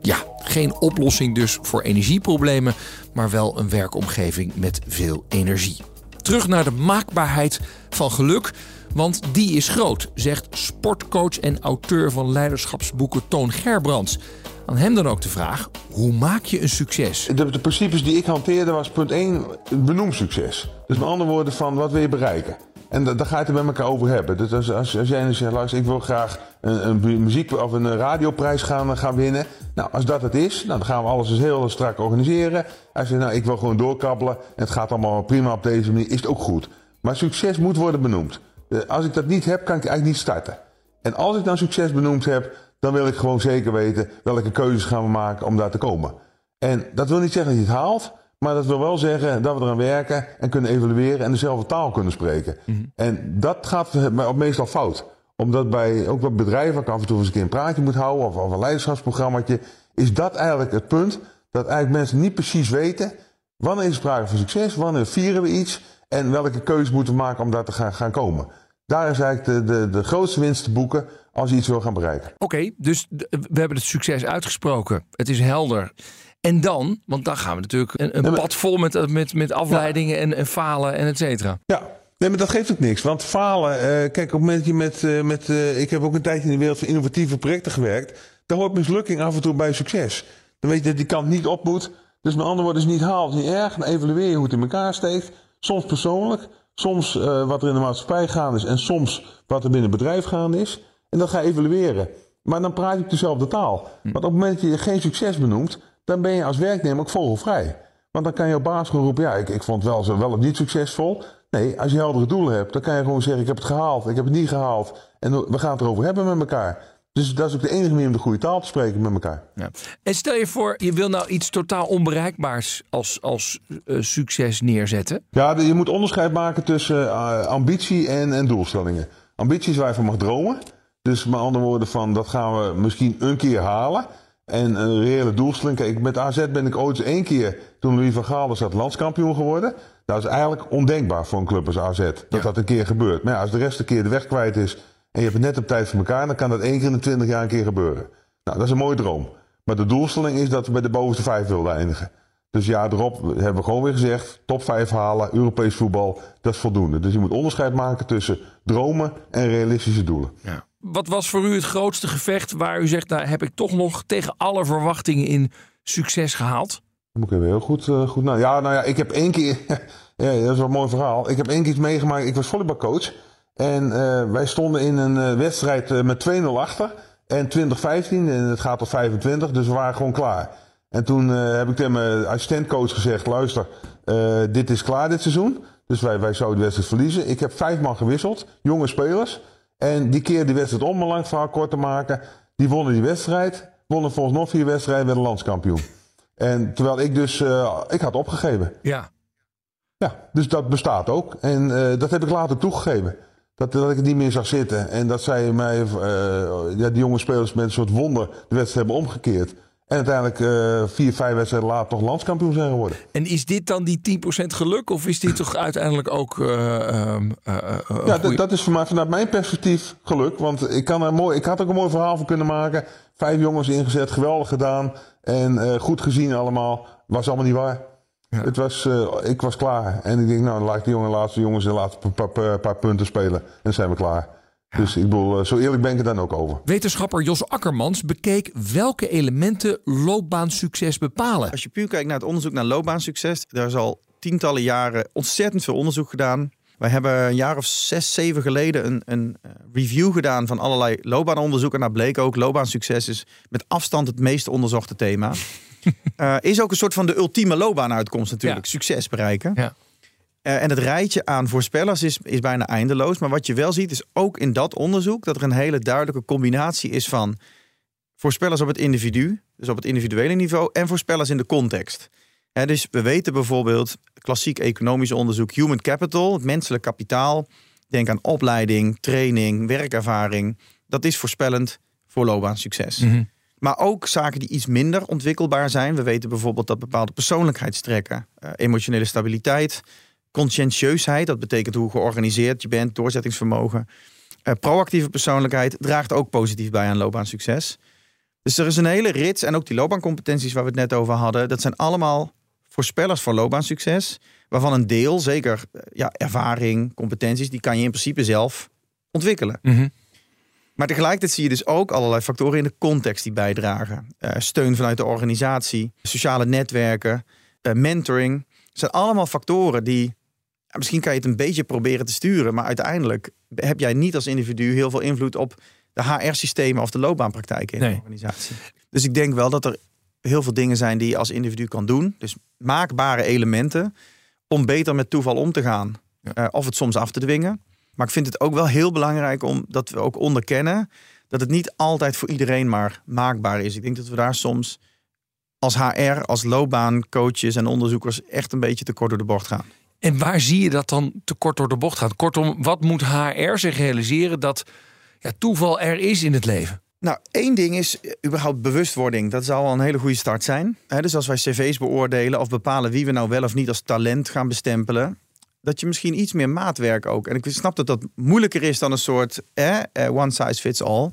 [0.00, 2.72] Ja, geen oplossing dus voor energieproblemen,
[3.16, 5.76] maar wel een werkomgeving met veel energie.
[6.16, 8.52] Terug naar de maakbaarheid van geluk,
[8.94, 14.18] want die is groot, zegt sportcoach en auteur van leiderschapsboeken Toon Gerbrands.
[14.66, 17.28] Aan hem dan ook de vraag: hoe maak je een succes?
[17.34, 20.70] De, de principes die ik hanteerde was punt 1, benoem succes.
[20.86, 22.56] Dus met andere woorden van wat wil je bereiken?
[22.88, 24.36] En da- daar ga je het er met elkaar over hebben.
[24.36, 27.52] Dus als, als, als jij nu zegt, luister, ik wil graag een, een mu- muziek
[27.52, 29.46] of een radioprijs gaan, gaan winnen.
[29.74, 32.64] Nou, als dat het is, nou, dan gaan we alles dus heel strak organiseren.
[32.92, 36.10] Als je nou, ik wil gewoon doorkabbelen en het gaat allemaal prima op deze manier,
[36.10, 36.68] is het ook goed.
[37.00, 38.40] Maar succes moet worden benoemd.
[38.68, 40.58] Eh, Als ik dat niet heb, kan ik eigenlijk niet starten.
[41.02, 44.84] En als ik dan succes benoemd heb, dan wil ik gewoon zeker weten welke keuzes
[44.84, 46.14] gaan we maken om daar te komen.
[46.58, 49.58] En dat wil niet zeggen dat je het haalt, maar dat wil wel zeggen dat
[49.58, 52.56] we eraan werken en kunnen evalueren en dezelfde taal kunnen spreken.
[52.94, 55.04] En dat gaat ook meestal fout.
[55.36, 57.94] Omdat bij ook bij bedrijven, ik af en toe eens een keer een praatje moet
[57.94, 59.60] houden of, of een leiderschapsprogrammaatje,
[59.94, 61.18] is dat eigenlijk het punt
[61.50, 63.12] dat eigenlijk mensen niet precies weten
[63.56, 67.44] wanneer is sprake van succes, wanneer vieren we iets en welke keuzes moeten we maken
[67.44, 68.48] om daar te gaan, gaan komen.
[68.86, 71.94] Daar is eigenlijk de, de, de grootste winst te boeken als je iets wil gaan
[71.94, 72.32] bereiken.
[72.38, 75.04] Oké, dus we hebben het succes uitgesproken.
[75.10, 75.92] Het is helder.
[76.40, 80.18] En dan, want dan gaan we natuurlijk een, een pad vol met, met, met afleidingen
[80.18, 81.58] en, en falen en et cetera.
[81.66, 81.82] Ja,
[82.18, 83.02] nee, maar dat geeft ook niks.
[83.02, 86.02] Want falen, eh, kijk, op het moment dat je met, eh, met eh, ik heb
[86.02, 88.20] ook een tijdje in de wereld van innovatieve projecten gewerkt.
[88.46, 90.24] Daar hoort mislukking af en toe bij succes.
[90.60, 91.90] Dan weet je dat die kant niet op moet.
[92.22, 93.74] Dus met andere woorden, is niet haalt, niet erg.
[93.74, 95.32] Dan evalueer je hoe het in elkaar steekt.
[95.60, 99.70] Soms persoonlijk, soms eh, wat er in de maatschappij gaande is en soms wat er
[99.70, 100.82] binnen het bedrijf gaande is.
[101.08, 102.08] En dat ga je evalueren.
[102.42, 103.88] Maar dan praat je op dezelfde taal.
[104.02, 107.10] Want op het moment dat je geen succes benoemt, dan ben je als werknemer ook
[107.10, 107.76] vogelvrij.
[108.10, 110.38] Want dan kan je op baas gewoon roepen, ja, ik, ik vond wel, wel of
[110.38, 111.22] niet succesvol.
[111.50, 114.08] Nee, als je heldere doelen hebt, dan kan je gewoon zeggen, ik heb het gehaald,
[114.08, 114.98] ik heb het niet gehaald.
[115.18, 116.82] En we gaan het erover hebben met elkaar.
[117.12, 119.42] Dus dat is ook de enige manier om de goede taal te spreken met elkaar.
[119.54, 119.70] Ja.
[120.02, 125.24] En stel je voor, je wil nou iets totaal onbereikbaars als, als eh, succes neerzetten.
[125.30, 129.08] Ja, je moet onderscheid maken tussen eh, ambitie en, en doelstellingen.
[129.36, 130.58] Ambitie is waar je van mag dromen.
[131.02, 134.06] Dus met andere woorden van, dat gaan we misschien een keer halen.
[134.46, 135.78] En een reële doelstelling.
[135.78, 139.34] Kijk, met AZ ben ik ooit één keer, toen Louis van Gaal was, dat landskampioen
[139.34, 139.74] geworden.
[140.04, 142.10] Dat is eigenlijk ondenkbaar voor een club als AZ.
[142.28, 143.22] Dat dat een keer gebeurt.
[143.22, 144.74] Maar ja, als de rest een keer de weg kwijt is
[145.10, 146.92] en je hebt het net op tijd voor elkaar, dan kan dat één keer in
[146.92, 148.06] de twintig jaar een keer gebeuren.
[148.44, 149.28] Nou, dat is een mooie droom.
[149.64, 152.10] Maar de doelstelling is dat we bij de bovenste vijf willen eindigen.
[152.50, 156.60] Dus ja, erop hebben we gewoon weer gezegd: top 5 halen, Europees voetbal, dat is
[156.60, 156.98] voldoende.
[156.98, 160.30] Dus je moet onderscheid maken tussen dromen en realistische doelen.
[160.42, 160.64] Ja.
[160.92, 164.02] Wat was voor u het grootste gevecht waar u zegt, nou heb ik toch nog
[164.06, 166.70] tegen alle verwachtingen in succes gehaald?
[167.12, 169.30] Dan moet ik even heel goed, uh, goed nou, ja, nou ja, ik heb één
[169.30, 169.58] keer,
[170.16, 171.30] ja, dat is wel een mooi verhaal.
[171.30, 172.26] Ik heb één keer iets meegemaakt.
[172.26, 173.12] Ik was volleybalcoach
[173.54, 176.94] en uh, wij stonden in een uh, wedstrijd met 2-0 achter
[177.26, 180.50] en 2015 en het gaat tot 25, dus we waren gewoon klaar.
[180.88, 183.66] En toen heb ik tegen mijn assistentcoach gezegd: luister,
[184.50, 185.64] dit is klaar dit seizoen.
[185.86, 187.28] Dus wij, wij zouden de wedstrijd verliezen.
[187.28, 189.40] Ik heb vijf man gewisseld, jonge spelers.
[189.78, 192.20] En die keer die wedstrijd om, een lang verhaal kort te maken.
[192.56, 193.68] Die wonnen die wedstrijd.
[193.86, 195.80] Wonnen volgens nog vier wedstrijden, werden landskampioen.
[196.34, 198.72] En terwijl ik dus, uh, ik had opgegeven.
[198.82, 199.10] Ja.
[199.96, 201.34] Ja, dus dat bestaat ook.
[201.40, 203.16] En uh, dat heb ik later toegegeven.
[203.54, 204.88] Dat, dat ik het niet meer zag zitten.
[204.88, 205.88] En dat zij mij, uh,
[206.76, 209.54] ja, die jonge spelers met een soort wonder de wedstrijd hebben omgekeerd.
[209.86, 212.98] En uiteindelijk uh, vier, vijf wedstrijden later toch landskampioen zijn geworden.
[213.12, 214.90] En is dit dan die 10% geluk?
[214.90, 216.36] Of is dit toch uiteindelijk ook.
[216.36, 217.66] Uh, uh,
[218.06, 220.38] ja, dat is voor mij vanuit mijn perspectief geluk.
[220.38, 222.84] Want ik, kan er mooi, ik had ook een mooi verhaal van kunnen maken.
[223.16, 224.92] Vijf jongens ingezet, geweldig gedaan.
[225.22, 226.86] En goed gezien allemaal.
[227.06, 227.80] Was allemaal niet waar.
[228.28, 228.42] Ja.
[228.42, 228.88] Het was,
[229.22, 230.00] ik was klaar.
[230.02, 232.58] En ik denk, nou, dan laat ik die jongen, laatste jongens de laatste paar, paar,
[232.58, 233.40] paar punten spelen.
[233.40, 234.28] En dan zijn we klaar.
[234.76, 236.60] Dus ik bedoel, zo eerlijk ben ik er dan ook over.
[236.64, 241.50] Wetenschapper Jos Akkermans bekeek welke elementen loopbaansucces bepalen.
[241.50, 245.64] Als je puur kijkt naar het onderzoek naar loopbaansucces, daar is al tientallen jaren ontzettend
[245.64, 246.50] veel onderzoek gedaan.
[246.78, 249.36] Wij hebben een jaar of zes, zeven geleden een, een
[249.72, 251.78] review gedaan van allerlei loopbaanonderzoeken.
[251.78, 255.32] En daar bleek ook loopbaansucces is met afstand het meest onderzochte thema.
[256.16, 258.64] uh, is ook een soort van de ultieme loopbaanuitkomst natuurlijk.
[258.64, 258.70] Ja.
[258.70, 259.52] Succes bereiken.
[259.54, 259.74] Ja.
[260.46, 263.18] Uh, en het rijtje aan voorspellers is, is bijna eindeloos.
[263.18, 266.24] Maar wat je wel ziet is ook in dat onderzoek dat er een hele duidelijke
[266.24, 267.36] combinatie is van
[268.16, 272.08] voorspellers op het individu, dus op het individuele niveau, en voorspellers in de context.
[272.52, 277.46] He, dus we weten bijvoorbeeld, klassiek economisch onderzoek, human capital, het menselijk kapitaal.
[277.88, 280.58] Denk aan opleiding, training, werkervaring.
[280.86, 282.98] Dat is voorspellend voor loopbaansucces.
[282.98, 283.30] Mm -hmm.
[283.58, 285.94] Maar ook zaken die iets minder ontwikkelbaar zijn.
[285.94, 289.82] We weten bijvoorbeeld dat bepaalde persoonlijkheidstrekken, uh, emotionele stabiliteit,
[290.36, 293.86] conscientieusheid, dat betekent hoe georganiseerd je bent, doorzettingsvermogen.
[294.44, 297.78] Uh, proactieve persoonlijkheid draagt ook positief bij aan loopbaansucces.
[298.42, 301.14] Dus er is een hele rits en ook die loopbaancompetenties waar we het net over
[301.14, 302.32] hadden, dat zijn allemaal
[302.68, 305.62] voorspellers voor loopbaansucces, waarvan een deel, zeker
[305.92, 308.68] ja, ervaring, competenties, die kan je in principe zelf
[309.10, 309.58] ontwikkelen.
[309.62, 309.90] Mm -hmm.
[310.74, 314.06] Maar tegelijkertijd zie je dus ook allerlei factoren in de context die bijdragen.
[314.20, 317.24] Uh, steun vanuit de organisatie, sociale netwerken,
[317.62, 318.46] uh, mentoring.
[318.68, 320.14] Het zijn allemaal factoren die
[320.76, 324.26] Misschien kan je het een beetje proberen te sturen, maar uiteindelijk heb jij niet als
[324.26, 325.54] individu heel veel invloed op
[325.92, 327.92] de HR-systemen of de loopbaanpraktijken in nee.
[327.92, 328.56] de organisatie.
[328.90, 329.76] Dus ik denk wel dat er
[330.20, 332.14] heel veel dingen zijn die je als individu kan doen.
[332.18, 333.94] Dus maakbare elementen
[334.48, 335.94] om beter met toeval om te gaan.
[336.20, 336.32] Ja.
[336.38, 337.60] Uh, of het soms af te dwingen.
[337.94, 340.90] Maar ik vind het ook wel heel belangrijk om dat we ook onderkennen
[341.28, 343.76] dat het niet altijd voor iedereen maar maakbaar is.
[343.76, 344.78] Ik denk dat we daar soms
[345.58, 349.64] als HR, als loopbaancoaches en onderzoekers echt een beetje te kort door de bocht gaan.
[350.06, 352.16] En waar zie je dat dan te kort door de bocht gaat?
[352.16, 354.62] Kortom, wat moet HR zich realiseren dat
[355.18, 356.82] ja, toeval er is in het leven?
[356.98, 359.30] Nou, één ding is überhaupt bewustwording.
[359.30, 360.78] Dat zou al een hele goede start zijn.
[361.00, 364.28] Dus als wij cv's beoordelen of bepalen wie we nou wel of niet als talent
[364.28, 365.18] gaan bestempelen,
[365.60, 367.26] dat je misschien iets meer maatwerk ook.
[367.26, 371.10] En ik snap dat dat moeilijker is dan een soort eh, one size fits all.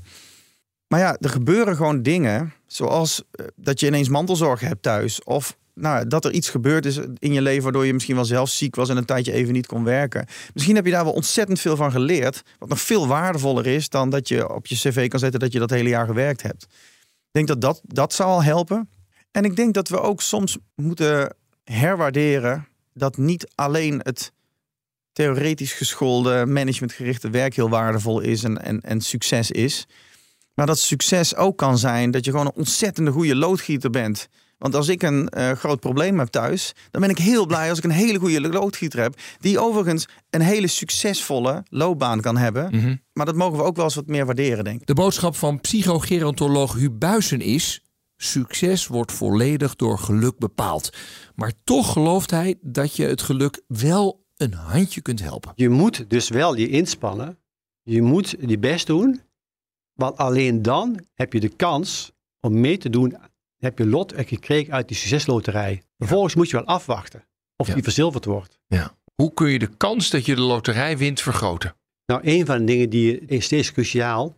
[0.88, 3.24] Maar ja, er gebeuren gewoon dingen, zoals
[3.56, 5.24] dat je ineens mantelzorg hebt thuis.
[5.24, 8.50] Of nou, dat er iets gebeurd is in je leven waardoor je misschien wel zelf
[8.50, 10.28] ziek was en een tijdje even niet kon werken.
[10.54, 14.10] Misschien heb je daar wel ontzettend veel van geleerd, wat nog veel waardevoller is dan
[14.10, 16.64] dat je op je cv kan zetten dat je dat hele jaar gewerkt hebt.
[16.64, 18.90] Ik denk dat dat, dat zou al helpen.
[19.32, 24.32] En ik denk dat we ook soms moeten herwaarderen dat niet alleen het
[25.12, 29.88] theoretisch geschoolde, managementgerichte werk heel waardevol is en, en, en succes is.
[30.54, 34.28] Maar dat succes ook kan zijn dat je gewoon een ontzettende goede loodgieter bent.
[34.64, 37.78] Want als ik een uh, groot probleem heb thuis, dan ben ik heel blij als
[37.78, 39.20] ik een hele goede loodgieter heb.
[39.40, 42.68] Die overigens een hele succesvolle loopbaan kan hebben.
[42.72, 43.02] Mm -hmm.
[43.14, 44.88] Maar dat mogen we ook wel eens wat meer waarderen, denk ik.
[44.88, 47.84] De boodschap van psychogerontoloog Huub Buisen is...
[48.16, 50.90] Succes wordt volledig door geluk bepaald.
[51.36, 55.52] Maar toch gelooft hij dat je het geluk wel een handje kunt helpen.
[55.56, 57.38] Je moet dus wel je inspannen.
[57.82, 59.22] Je moet je best doen.
[59.94, 63.18] Want alleen dan heb je de kans om mee te doen
[63.64, 65.82] heb je lot gekregen uit die succesloterij.
[65.98, 67.74] Vervolgens moet je wel afwachten of Ja.
[67.74, 68.60] die verzilverd wordt.
[68.68, 68.96] Ja.
[69.16, 71.76] Hoe kun je de kans dat je de loterij wint vergroten?
[72.06, 74.36] Nou, een van de dingen die is steeds cruciaal,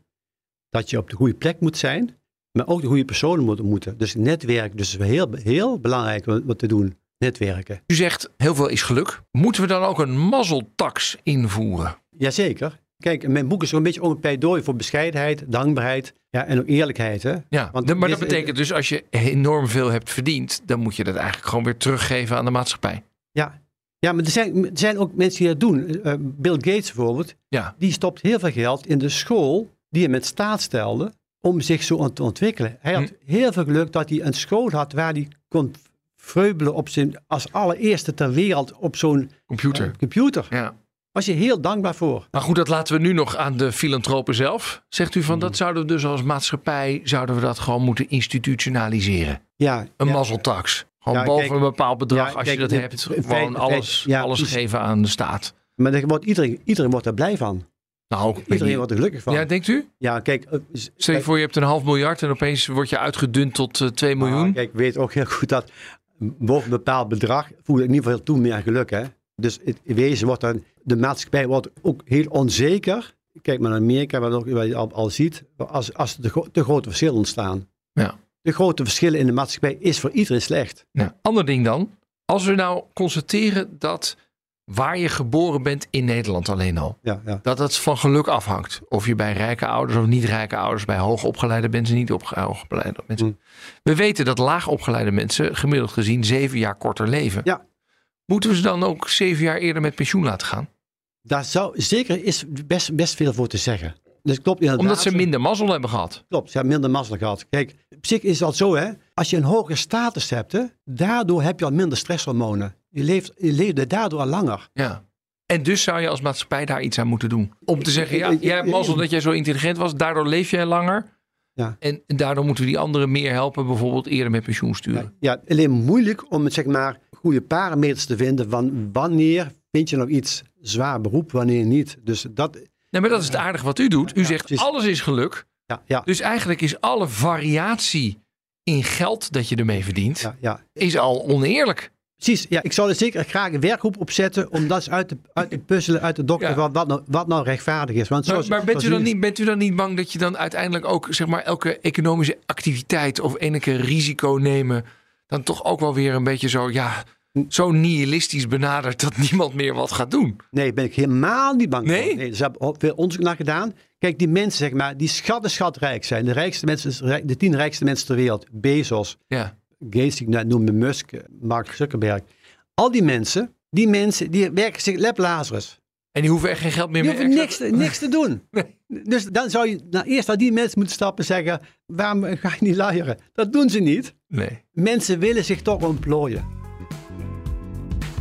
[0.69, 2.17] dat je op de goede plek moet zijn
[2.51, 3.97] Maar ook de goede personen moeten ontmoeten.
[3.97, 6.97] Dus netwerk, dus heel, heel belangrijk wat wat te doen.
[7.17, 7.81] Netwerken.
[7.87, 9.21] U zegt heel veel is geluk.
[9.31, 11.97] Moeten we dan ook een mazzeltax invoeren?
[12.09, 12.79] Jazeker.
[12.97, 16.67] Kijk, mijn boek is ook een beetje een pleidooi voor bescheidenheid, dankbaarheid ja, en ook
[16.67, 17.23] eerlijkheid.
[17.23, 17.35] Hè?
[17.49, 21.03] Ja, Want maar dat betekent dus als je enorm veel hebt verdiend, dan moet je
[21.03, 23.03] dat eigenlijk gewoon weer teruggeven aan de maatschappij.
[23.31, 23.61] Ja,
[23.99, 26.01] ja maar er zijn, er zijn ook mensen die dat doen.
[26.03, 27.75] Eh, Bill Gates bijvoorbeeld, Ja.
[27.77, 31.83] die stopt heel veel geld in de school die hij met staat stelde om zich
[31.83, 32.77] zo te ontwikkelen.
[32.79, 35.73] Hij had heel veel geluk dat hij een school had waar hij kon
[36.15, 39.85] vreubelen op zijn, als allereerste ter wereld op zo'n Computer.
[39.85, 40.47] eh, computer.
[40.49, 40.75] Ja.
[41.15, 42.27] Was je heel dankbaar voor.
[42.31, 44.83] Maar goed, dat laten we nu nog aan de filantropen zelf.
[44.89, 45.39] Zegt u van Hmm.
[45.39, 49.41] dat zouden we dus als maatschappij zouden we dat gewoon moeten institutionaliseren?
[49.55, 50.13] Ja, Een ja.
[50.13, 50.85] mazzeltax.
[50.99, 54.07] Gewoon Ja, boven kijk, een bepaald bedrag, ja, als je dat de- hebt, gewoon alles,
[54.11, 55.53] alles geven aan de staat.
[55.75, 57.65] Maar wordt iedereen, iedereen wordt er blij van.
[58.07, 58.75] Nou, Iedereen niet.
[58.75, 59.33] wordt er gelukkig van.
[59.33, 59.87] Ja, denkt u?
[59.97, 60.43] Ja, kijk.
[60.43, 60.59] eh,
[60.95, 63.87] Stel je voor, je hebt een half miljard en opeens word je uitgedund tot eh,
[63.87, 64.47] 2 miljoen.
[64.47, 65.71] Ah, kijk, ik weet ook heel goed dat
[66.19, 68.89] boven een bepaald bedrag voel ik in ieder geval toe meer geluk.
[68.89, 69.03] Hè?
[69.35, 73.13] Dus het, in wezen wordt dan, de maatschappij wordt ook heel onzeker.
[73.41, 76.47] Kijk maar naar Amerika, ook, wat je al, al ziet, als, als er te, gro-
[76.51, 77.67] te grote verschillen ontstaan.
[77.93, 78.15] Ja.
[78.41, 80.85] De grote verschillen in de maatschappij is voor iedereen slecht.
[80.91, 81.89] Nou, ander ding dan.
[82.25, 84.17] Als we nou constateren dat
[84.63, 87.39] waar je geboren bent in Nederland alleen al, Ja, ja.
[87.41, 88.81] dat het van geluk afhangt.
[88.89, 93.03] Of je bij rijke ouders of niet rijke ouders, bij hoogopgeleide mensen, niet opge- hoogopgeleide
[93.07, 93.27] mensen.
[93.27, 93.37] Mm.
[93.83, 97.41] We weten dat laagopgeleide mensen gemiddeld gezien zeven jaar korter leven.
[97.43, 97.65] Ja.
[98.25, 100.69] Moeten we ze dan ook zeven jaar eerder met pensioen laten gaan?
[101.21, 103.95] Daar zou zeker is best, best veel voor te zeggen.
[104.23, 104.85] Dus klopt inderdaad.
[104.85, 106.25] Omdat ze minder mazzel hebben gehad.
[106.29, 107.45] Klopt, ze hebben minder mazzel gehad.
[107.49, 108.91] Kijk, op zich is het al zo, hè.
[109.13, 112.75] Als je een hogere status hebt, hè, daardoor heb je al minder stresshormonen.
[112.89, 114.69] Je leeft, je leeft daardoor al langer.
[114.73, 115.05] Ja.
[115.45, 117.53] En dus zou je als maatschappij daar iets aan moeten doen.
[117.65, 120.65] Om te zeggen, ja, jij hebt mazzel dat jij zo intelligent was, daardoor leef jij
[120.65, 121.13] langer.
[121.53, 121.75] Ja.
[121.79, 125.15] En daardoor moeten we die anderen meer helpen, bijvoorbeeld eerder met pensioen sturen.
[125.19, 130.09] Ja, alleen moeilijk om zeg maar goede parameters te vinden van wanneer vind je nou
[130.09, 131.97] iets zwaar beroep, wanneer niet.
[132.03, 132.53] Dus dat,
[132.89, 134.17] Nee, maar dat is het aardige wat u doet.
[134.17, 134.65] U zegt precies.
[134.65, 135.45] alles is geluk.
[135.65, 138.17] ja, ja, Dus eigenlijk is alle variatie
[138.63, 140.63] in geld dat je ermee verdient, ja, ja.
[140.73, 141.91] is al oneerlijk.
[142.15, 145.49] Precies, ja, ik zou er zeker graag een werkgroep opzetten om dat uit te, uit
[145.49, 146.61] te puzzelen, uit te dokteren Ja.
[146.61, 148.07] wat, wat, nou, wat nou rechtvaardig is.
[148.07, 150.17] Want Maar, zoals, maar bent, u dan niet, bent u dan niet bang dat je
[150.19, 154.85] dan uiteindelijk ook zeg maar, elke economische activiteit of enige risico nemen,
[155.27, 157.03] dan toch ook wel weer een beetje zo, ja,
[157.49, 160.35] zo nihilistisch benadert dat niemand meer wat gaat doen?
[160.51, 162.07] Nee, ben ik helemaal niet bang Nee?
[162.07, 162.15] voor.
[162.15, 163.73] Nee, ze hebben veel onderzoek naar gedaan.
[163.99, 166.25] Kijk, die mensen, zeg maar, die schatten schatrijk zijn.
[166.25, 168.45] De rijkste mensen, de tien rijkste mensen ter wereld.
[168.51, 169.57] Bezos, Ja.
[169.79, 171.11] Gates, die ik net noemde, Musk,
[171.41, 172.21] Mark Zuckerberg.
[172.73, 175.79] Al die mensen, die mensen, die werken zich lep Lazarus.
[176.11, 178.41] En die hoeven echt geen geld meer Die hoeven niks, te- niks te doen.
[178.87, 182.49] Dus dan zou je nou, eerst naar die mensen moeten stappen en zeggen, waarom ga
[182.49, 183.17] je niet luieren?
[183.33, 184.13] Dat doen ze niet.
[184.27, 184.63] Nee.
[184.71, 186.45] Mensen willen zich toch ontplooien.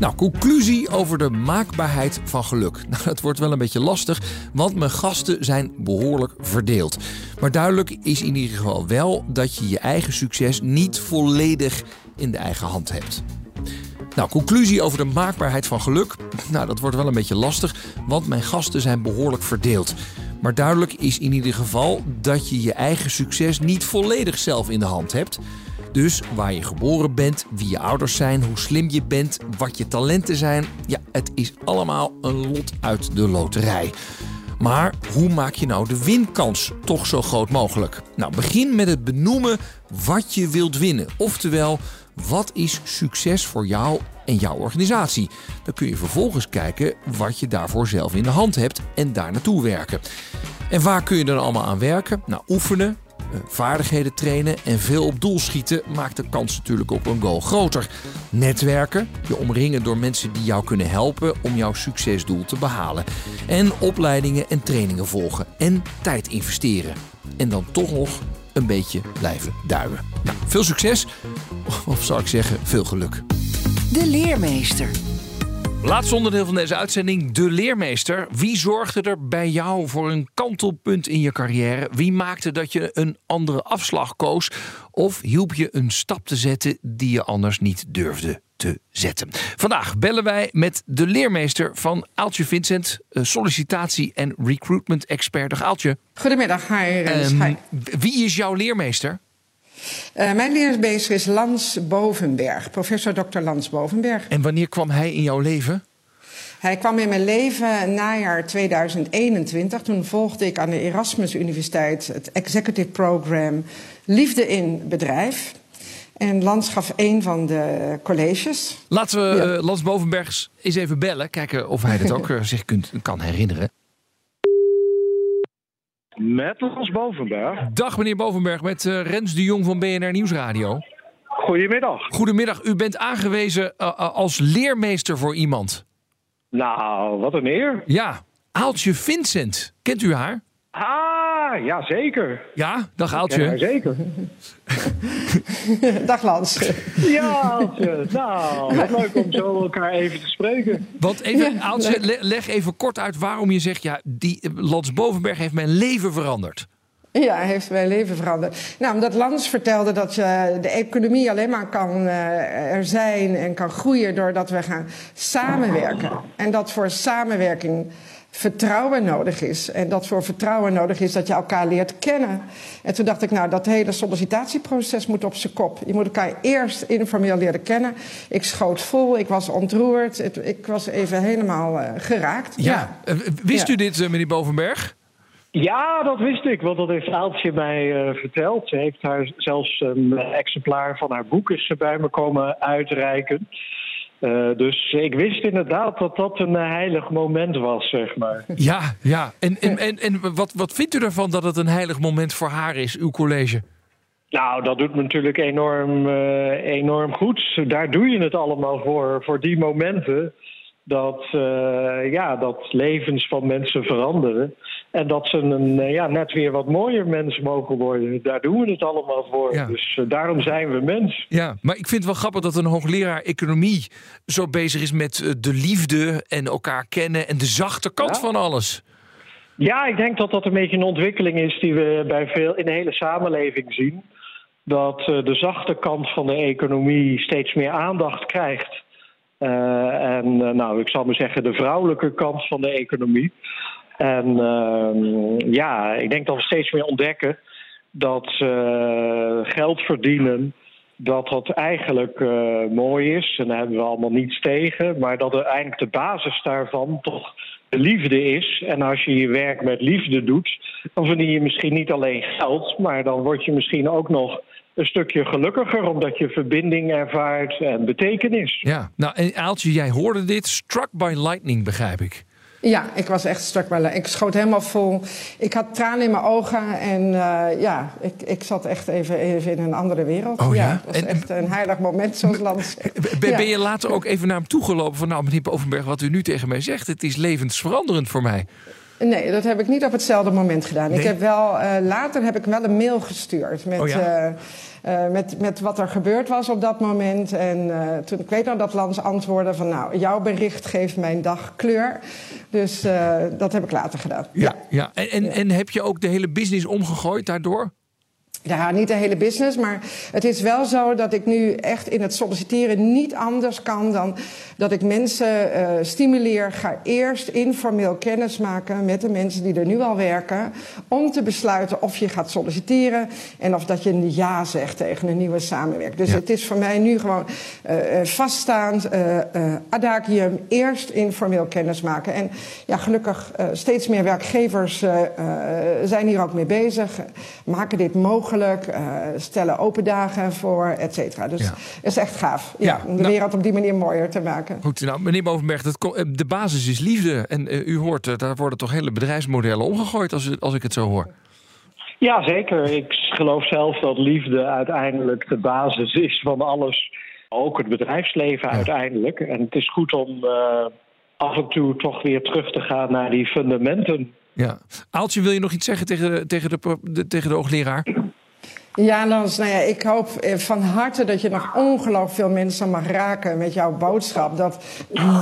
[0.01, 2.79] Nou, conclusie over de maakbaarheid van geluk.
[2.91, 4.21] Nou, dat wordt wel een beetje lastig,
[4.53, 6.97] want mijn gasten zijn behoorlijk verdeeld.
[7.41, 11.83] Maar duidelijk is in ieder geval wel dat je je eigen succes niet volledig
[12.17, 13.23] in de eigen hand hebt.
[14.17, 16.15] Nou, conclusie over de maakbaarheid van geluk.
[16.51, 17.75] Nou, dat wordt wel een beetje lastig,
[18.07, 19.95] want mijn gasten zijn behoorlijk verdeeld.
[20.41, 24.79] Maar duidelijk is in ieder geval dat je je eigen succes niet volledig zelf in
[24.79, 25.39] de hand hebt.
[25.95, 29.89] Dus waar je geboren bent, wie je ouders zijn, hoe slim je bent, wat je
[29.89, 30.65] talenten zijn.
[30.87, 33.93] Ja, het is allemaal een lot uit de loterij.
[34.59, 38.03] Maar hoe maak je nou de winkans toch zo groot mogelijk?
[38.17, 39.59] Nou, begin met het benoemen
[40.05, 41.07] wat je wilt winnen.
[41.19, 41.79] Oftewel,
[42.29, 45.31] wat is succes voor jou en jouw organisatie?
[45.65, 49.33] Dan kun je vervolgens kijken wat je daarvoor zelf in de hand hebt en daar
[49.33, 50.01] naartoe werken.
[50.71, 52.23] En waar kun je dan allemaal aan werken?
[52.27, 52.97] Nou, oefenen,
[53.47, 57.91] vaardigheden trainen en veel op doel schieten maakt de kans natuurlijk op een goal groter.
[58.30, 63.05] Netwerken, je omringen door mensen die jou kunnen helpen om jouw succesdoel te behalen.
[63.47, 66.95] En opleidingen en trainingen volgen en tijd investeren.
[67.37, 68.09] En dan toch nog
[68.53, 69.99] een beetje blijven duimen.
[70.24, 71.07] Nou, veel succes,
[71.87, 73.22] of zou ik zeggen, veel geluk.
[73.93, 74.89] De leermeester.
[75.85, 78.26] Laatste onderdeel van deze uitzending, de leermeester.
[78.30, 81.89] Wie zorgde er bij jou voor een kantelpunt in je carrière?
[81.93, 84.51] Wie maakte dat je een andere afslag koos?
[84.91, 89.28] Of hielp je een stap te zetten die je anders niet durfde te zetten?
[89.57, 95.51] Vandaag bellen wij met de leermeester van Aaltje Vincent, eh, sollicitatie- en recruitment expert.
[95.51, 95.99] Dag Aaltje.
[96.14, 96.74] Goedemiddag, hi.
[97.03, 97.55] Ehm, Hi.
[97.99, 99.18] wie is jouw leermeester?
[100.12, 103.41] Eh, mijn leermeester is Lans Bovenberg, professor Dr.
[103.41, 104.29] Lans Bovenberg.
[104.29, 105.85] En wanneer kwam hij in jouw leven?
[106.59, 109.83] Hij kwam in mijn leven najaar 2021.
[109.83, 113.64] Toen volgde ik aan de Erasmus Universiteit het executive program
[114.05, 115.55] Liefde in Bedrijf.
[116.16, 118.79] En Lans gaf een van de colleges.
[118.89, 119.61] Laten we ja.
[119.61, 121.31] Lans Bovenbergs eens even bellen.
[121.31, 123.70] Kijken of hij dit ook zich kunt, kan herinneren.
[126.15, 127.69] Met Lans Bovenberg.
[127.73, 130.79] Dag meneer Bovenberg, met uh, Rens de Jong van BNR Nieuwsradio.
[131.25, 132.07] Goedemiddag.
[132.09, 135.87] Goedemiddag, u bent aangewezen uh, als leermeester voor iemand.
[136.51, 137.83] Nou, wat een eer.
[137.87, 138.21] Ja,
[138.53, 139.75] Aaltje Vincent.
[139.83, 140.43] Kent u haar?
[140.71, 141.24] Ah,
[141.55, 142.41] ja zeker.
[142.55, 143.43] Ja, dag Aaltje.
[143.43, 143.97] Ja, zeker.
[146.07, 146.73] dag Lans.
[146.97, 148.07] Ja, Aaltje.
[148.11, 150.89] Nou, wat leuk om zo elkaar even te spreken.
[151.01, 153.83] Want even, Aaltje, le leg even kort uit waarom je zegt...
[153.83, 156.67] ja, die Lans Bovenberg heeft mijn leven veranderd.
[157.21, 158.77] Ja, heeft mijn leven veranderd.
[158.79, 163.55] Nou, omdat Lans vertelde dat je de economie alleen maar kan uh, er zijn en
[163.55, 166.11] kan groeien doordat we gaan samenwerken.
[166.37, 167.91] En dat voor samenwerking
[168.37, 169.70] vertrouwen nodig is.
[169.70, 172.43] En dat voor vertrouwen nodig is dat je elkaar leert kennen.
[172.82, 175.78] En toen dacht ik, nou, dat hele sollicitatieproces moet op zijn kop.
[175.87, 177.95] Je moet elkaar eerst informeel leren kennen.
[178.28, 182.64] Ik schoot vol, ik was ontroerd, het, ik was even helemaal uh, geraakt.
[182.64, 183.14] Ja, ja.
[183.43, 183.72] wist ja.
[183.72, 184.97] u dit, uh, meneer Bovenberg?
[185.51, 188.68] Ja, dat wist ik, want dat heeft Aaltje mij uh, verteld.
[188.68, 193.49] Ze heeft haar zelfs een exemplaar van haar boek is ze bij me komen uitreiken.
[194.25, 198.45] Uh, dus ik wist inderdaad dat dat een heilig moment was, zeg maar.
[198.55, 199.33] Ja, ja.
[199.41, 202.49] En, en, en, en wat, wat vindt u ervan dat het een heilig moment voor
[202.49, 203.62] haar is, uw college?
[204.29, 207.61] Nou, dat doet me natuurlijk enorm, uh, enorm goed.
[207.66, 210.33] Daar doe je het allemaal voor, voor die momenten.
[210.85, 214.55] Dat, uh, ja, dat levens van mensen veranderen.
[214.95, 218.23] En dat ze een, ja, net weer wat mooier mens mogen worden.
[218.23, 219.55] Daar doen we het allemaal voor.
[219.55, 219.67] Ja.
[219.67, 221.27] Dus uh, daarom zijn we mens.
[221.29, 223.87] Ja, maar ik vind het wel grappig dat een hoogleraar economie
[224.27, 228.21] zo bezig is met uh, de liefde en elkaar kennen en de zachte kant ja.
[228.21, 228.83] van alles.
[229.57, 232.65] Ja, ik denk dat dat een beetje een ontwikkeling is die we bij veel in
[232.65, 234.03] de hele samenleving zien.
[234.65, 238.83] Dat uh, de zachte kant van de economie steeds meer aandacht krijgt.
[239.39, 243.33] En nou, ik zal maar zeggen, de vrouwelijke kant van de economie.
[243.97, 247.39] En uh, ja, ik denk dat we steeds meer ontdekken
[247.91, 250.53] dat uh, geld verdienen,
[250.97, 253.39] dat dat eigenlijk uh, mooi is.
[253.39, 254.99] En daar hebben we allemaal niets tegen.
[254.99, 257.35] Maar dat uiteindelijk de basis daarvan toch
[257.69, 258.63] de liefde is.
[258.67, 260.61] En als je je werk met liefde doet,
[260.95, 264.41] dan verdien je misschien niet alleen geld, maar dan word je misschien ook nog
[264.75, 268.61] een stukje gelukkiger, omdat je verbinding ervaart en betekenis.
[268.61, 272.25] Ja, nou en Aaltje, jij hoorde dit, struck by lightning, begrijp ik.
[272.65, 273.95] Ja, ik was echt by lightning.
[273.95, 275.03] Ik schoot helemaal vol.
[275.39, 279.53] Ik had tranen in mijn ogen en uh, ja, ik, ik zat echt even, even
[279.53, 280.41] in een andere wereld.
[280.41, 280.62] Oh ja?
[280.62, 282.75] ja dat was en, echt een heilig moment, zoals Lans.
[283.21, 283.37] Ben, ja.
[283.37, 286.23] ben je later ook even naar hem toegelopen van, nou meneer Bovenberg, wat u nu
[286.23, 288.47] tegen mij zegt, het is levensveranderend voor mij?
[289.05, 290.91] Nee, dat heb ik niet op hetzelfde moment gedaan.
[290.91, 290.99] Nee?
[290.99, 294.29] Ik heb wel, uh, later heb ik wel een mail gestuurd met, oh ja?
[294.29, 294.35] uh,
[295.05, 297.33] uh, met, met wat er gebeurd was op dat moment.
[297.33, 297.71] En
[298.05, 299.69] toen, ik weet nog dat Lans antwoordde van...
[299.69, 302.01] nou, jouw bericht geeft mijn dag kleur.
[302.51, 302.81] Dus
[303.39, 304.27] dat heb ik later gedaan.
[304.33, 304.91] Ja, ja.
[304.95, 305.31] En, en, ja.
[305.31, 307.73] en heb je ook de hele business omgegooid daardoor?
[308.47, 309.81] Ja, niet de hele business, maar
[310.13, 314.17] het is wel zo dat ik nu echt in het solliciteren niet anders kan dan
[314.57, 316.53] dat ik mensen uh, stimuleer.
[316.53, 320.53] Ga eerst informeel kennis maken met de mensen die er nu al werken.
[320.89, 325.09] Om te besluiten of je gaat solliciteren en of dat je een ja zegt tegen
[325.09, 325.99] een nieuwe samenwerking.
[325.99, 326.15] Dus ja.
[326.15, 327.27] het is voor mij nu gewoon
[327.71, 329.19] uh, vaststaand, uh,
[329.69, 332.15] adagium, eerst informeel kennis maken.
[332.15, 332.31] En
[332.67, 334.85] ja, gelukkig steeds meer werkgevers
[335.85, 337.01] zijn hier ook mee bezig,
[337.45, 338.33] maken dit mogelijk.
[338.35, 341.28] Uh, stellen open dagen voor, et cetera.
[341.28, 341.53] Dus ja.
[341.55, 342.55] het is echt gaaf.
[342.59, 344.59] Ja, ja om de nou, wereld op die manier mooier te maken.
[344.62, 347.26] Goed, nou, meneer Bovenberg, dat, de basis is liefde.
[347.28, 350.72] En uh, u hoort, uh, daar worden toch hele bedrijfsmodellen omgegooid, als, als ik het
[350.72, 351.07] zo hoor.
[351.99, 352.70] Ja, zeker.
[352.70, 356.93] Ik geloof zelf dat liefde uiteindelijk de basis is van alles.
[357.28, 358.55] Ook het bedrijfsleven ja.
[358.55, 359.20] uiteindelijk.
[359.20, 360.24] En het is goed om
[361.16, 364.12] af en toe toch weer terug te gaan naar die fundamenten.
[364.32, 364.59] Ja.
[364.91, 367.87] Aaltje, wil je nog iets zeggen tegen de, tegen de, de, tegen de hoogleraar?
[368.75, 372.87] Ja, Lans, nou ja, ik hoop van harte dat je nog ongelooflijk veel mensen mag
[372.91, 374.37] raken met jouw boodschap.
[374.37, 374.64] Dat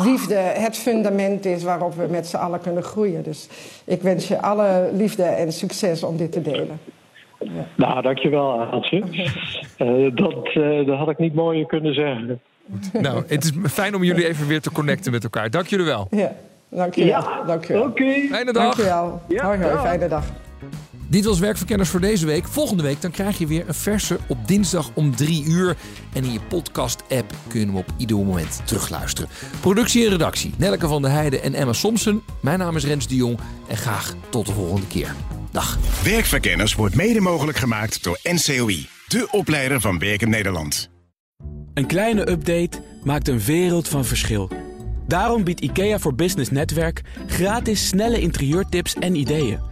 [0.04, 3.22] liefde het fundament is waarop we met z'n allen kunnen groeien.
[3.22, 3.48] Dus
[3.84, 6.80] ik wens je alle liefde en succes om dit te delen.
[7.38, 7.66] Ja.
[7.76, 9.02] Nou, dankjewel, Aaltje.
[9.78, 12.40] uh, dat, uh, dat had ik niet mooier kunnen zeggen.
[12.92, 15.50] Nou, het is fijn om jullie even weer te connecten met elkaar.
[15.50, 16.06] Dank jullie wel.
[16.10, 16.32] Ja,
[16.68, 17.10] dank je wel.
[17.10, 17.82] Ja, dank je wel.
[17.82, 18.02] Oké.
[18.02, 18.26] Okay.
[18.30, 18.62] Fijne dag.
[18.62, 19.20] Dank je wel.
[19.28, 20.24] Ja, hoi, hoi, fijne dag.
[21.12, 22.48] Dit was Werkverkenners voor deze week.
[22.48, 25.76] Volgende week dan krijg je weer een verse op dinsdag om 3 uur.
[26.12, 29.30] En in je podcast-app kun je hem op ieder moment terugluisteren.
[29.60, 32.22] Productie en redactie Nelke van der Heijden en Emma Somsen.
[32.40, 33.38] Mijn naam is Rens de Jong
[33.68, 35.14] en graag tot de volgende keer.
[35.50, 35.78] Dag.
[36.04, 40.90] Werkverkenners wordt mede mogelijk gemaakt door NCOI, de opleider van Werken Nederland.
[41.74, 44.50] Een kleine update maakt een wereld van verschil.
[45.06, 49.71] Daarom biedt IKEA voor Business Netwerk gratis snelle interieurtips en ideeën.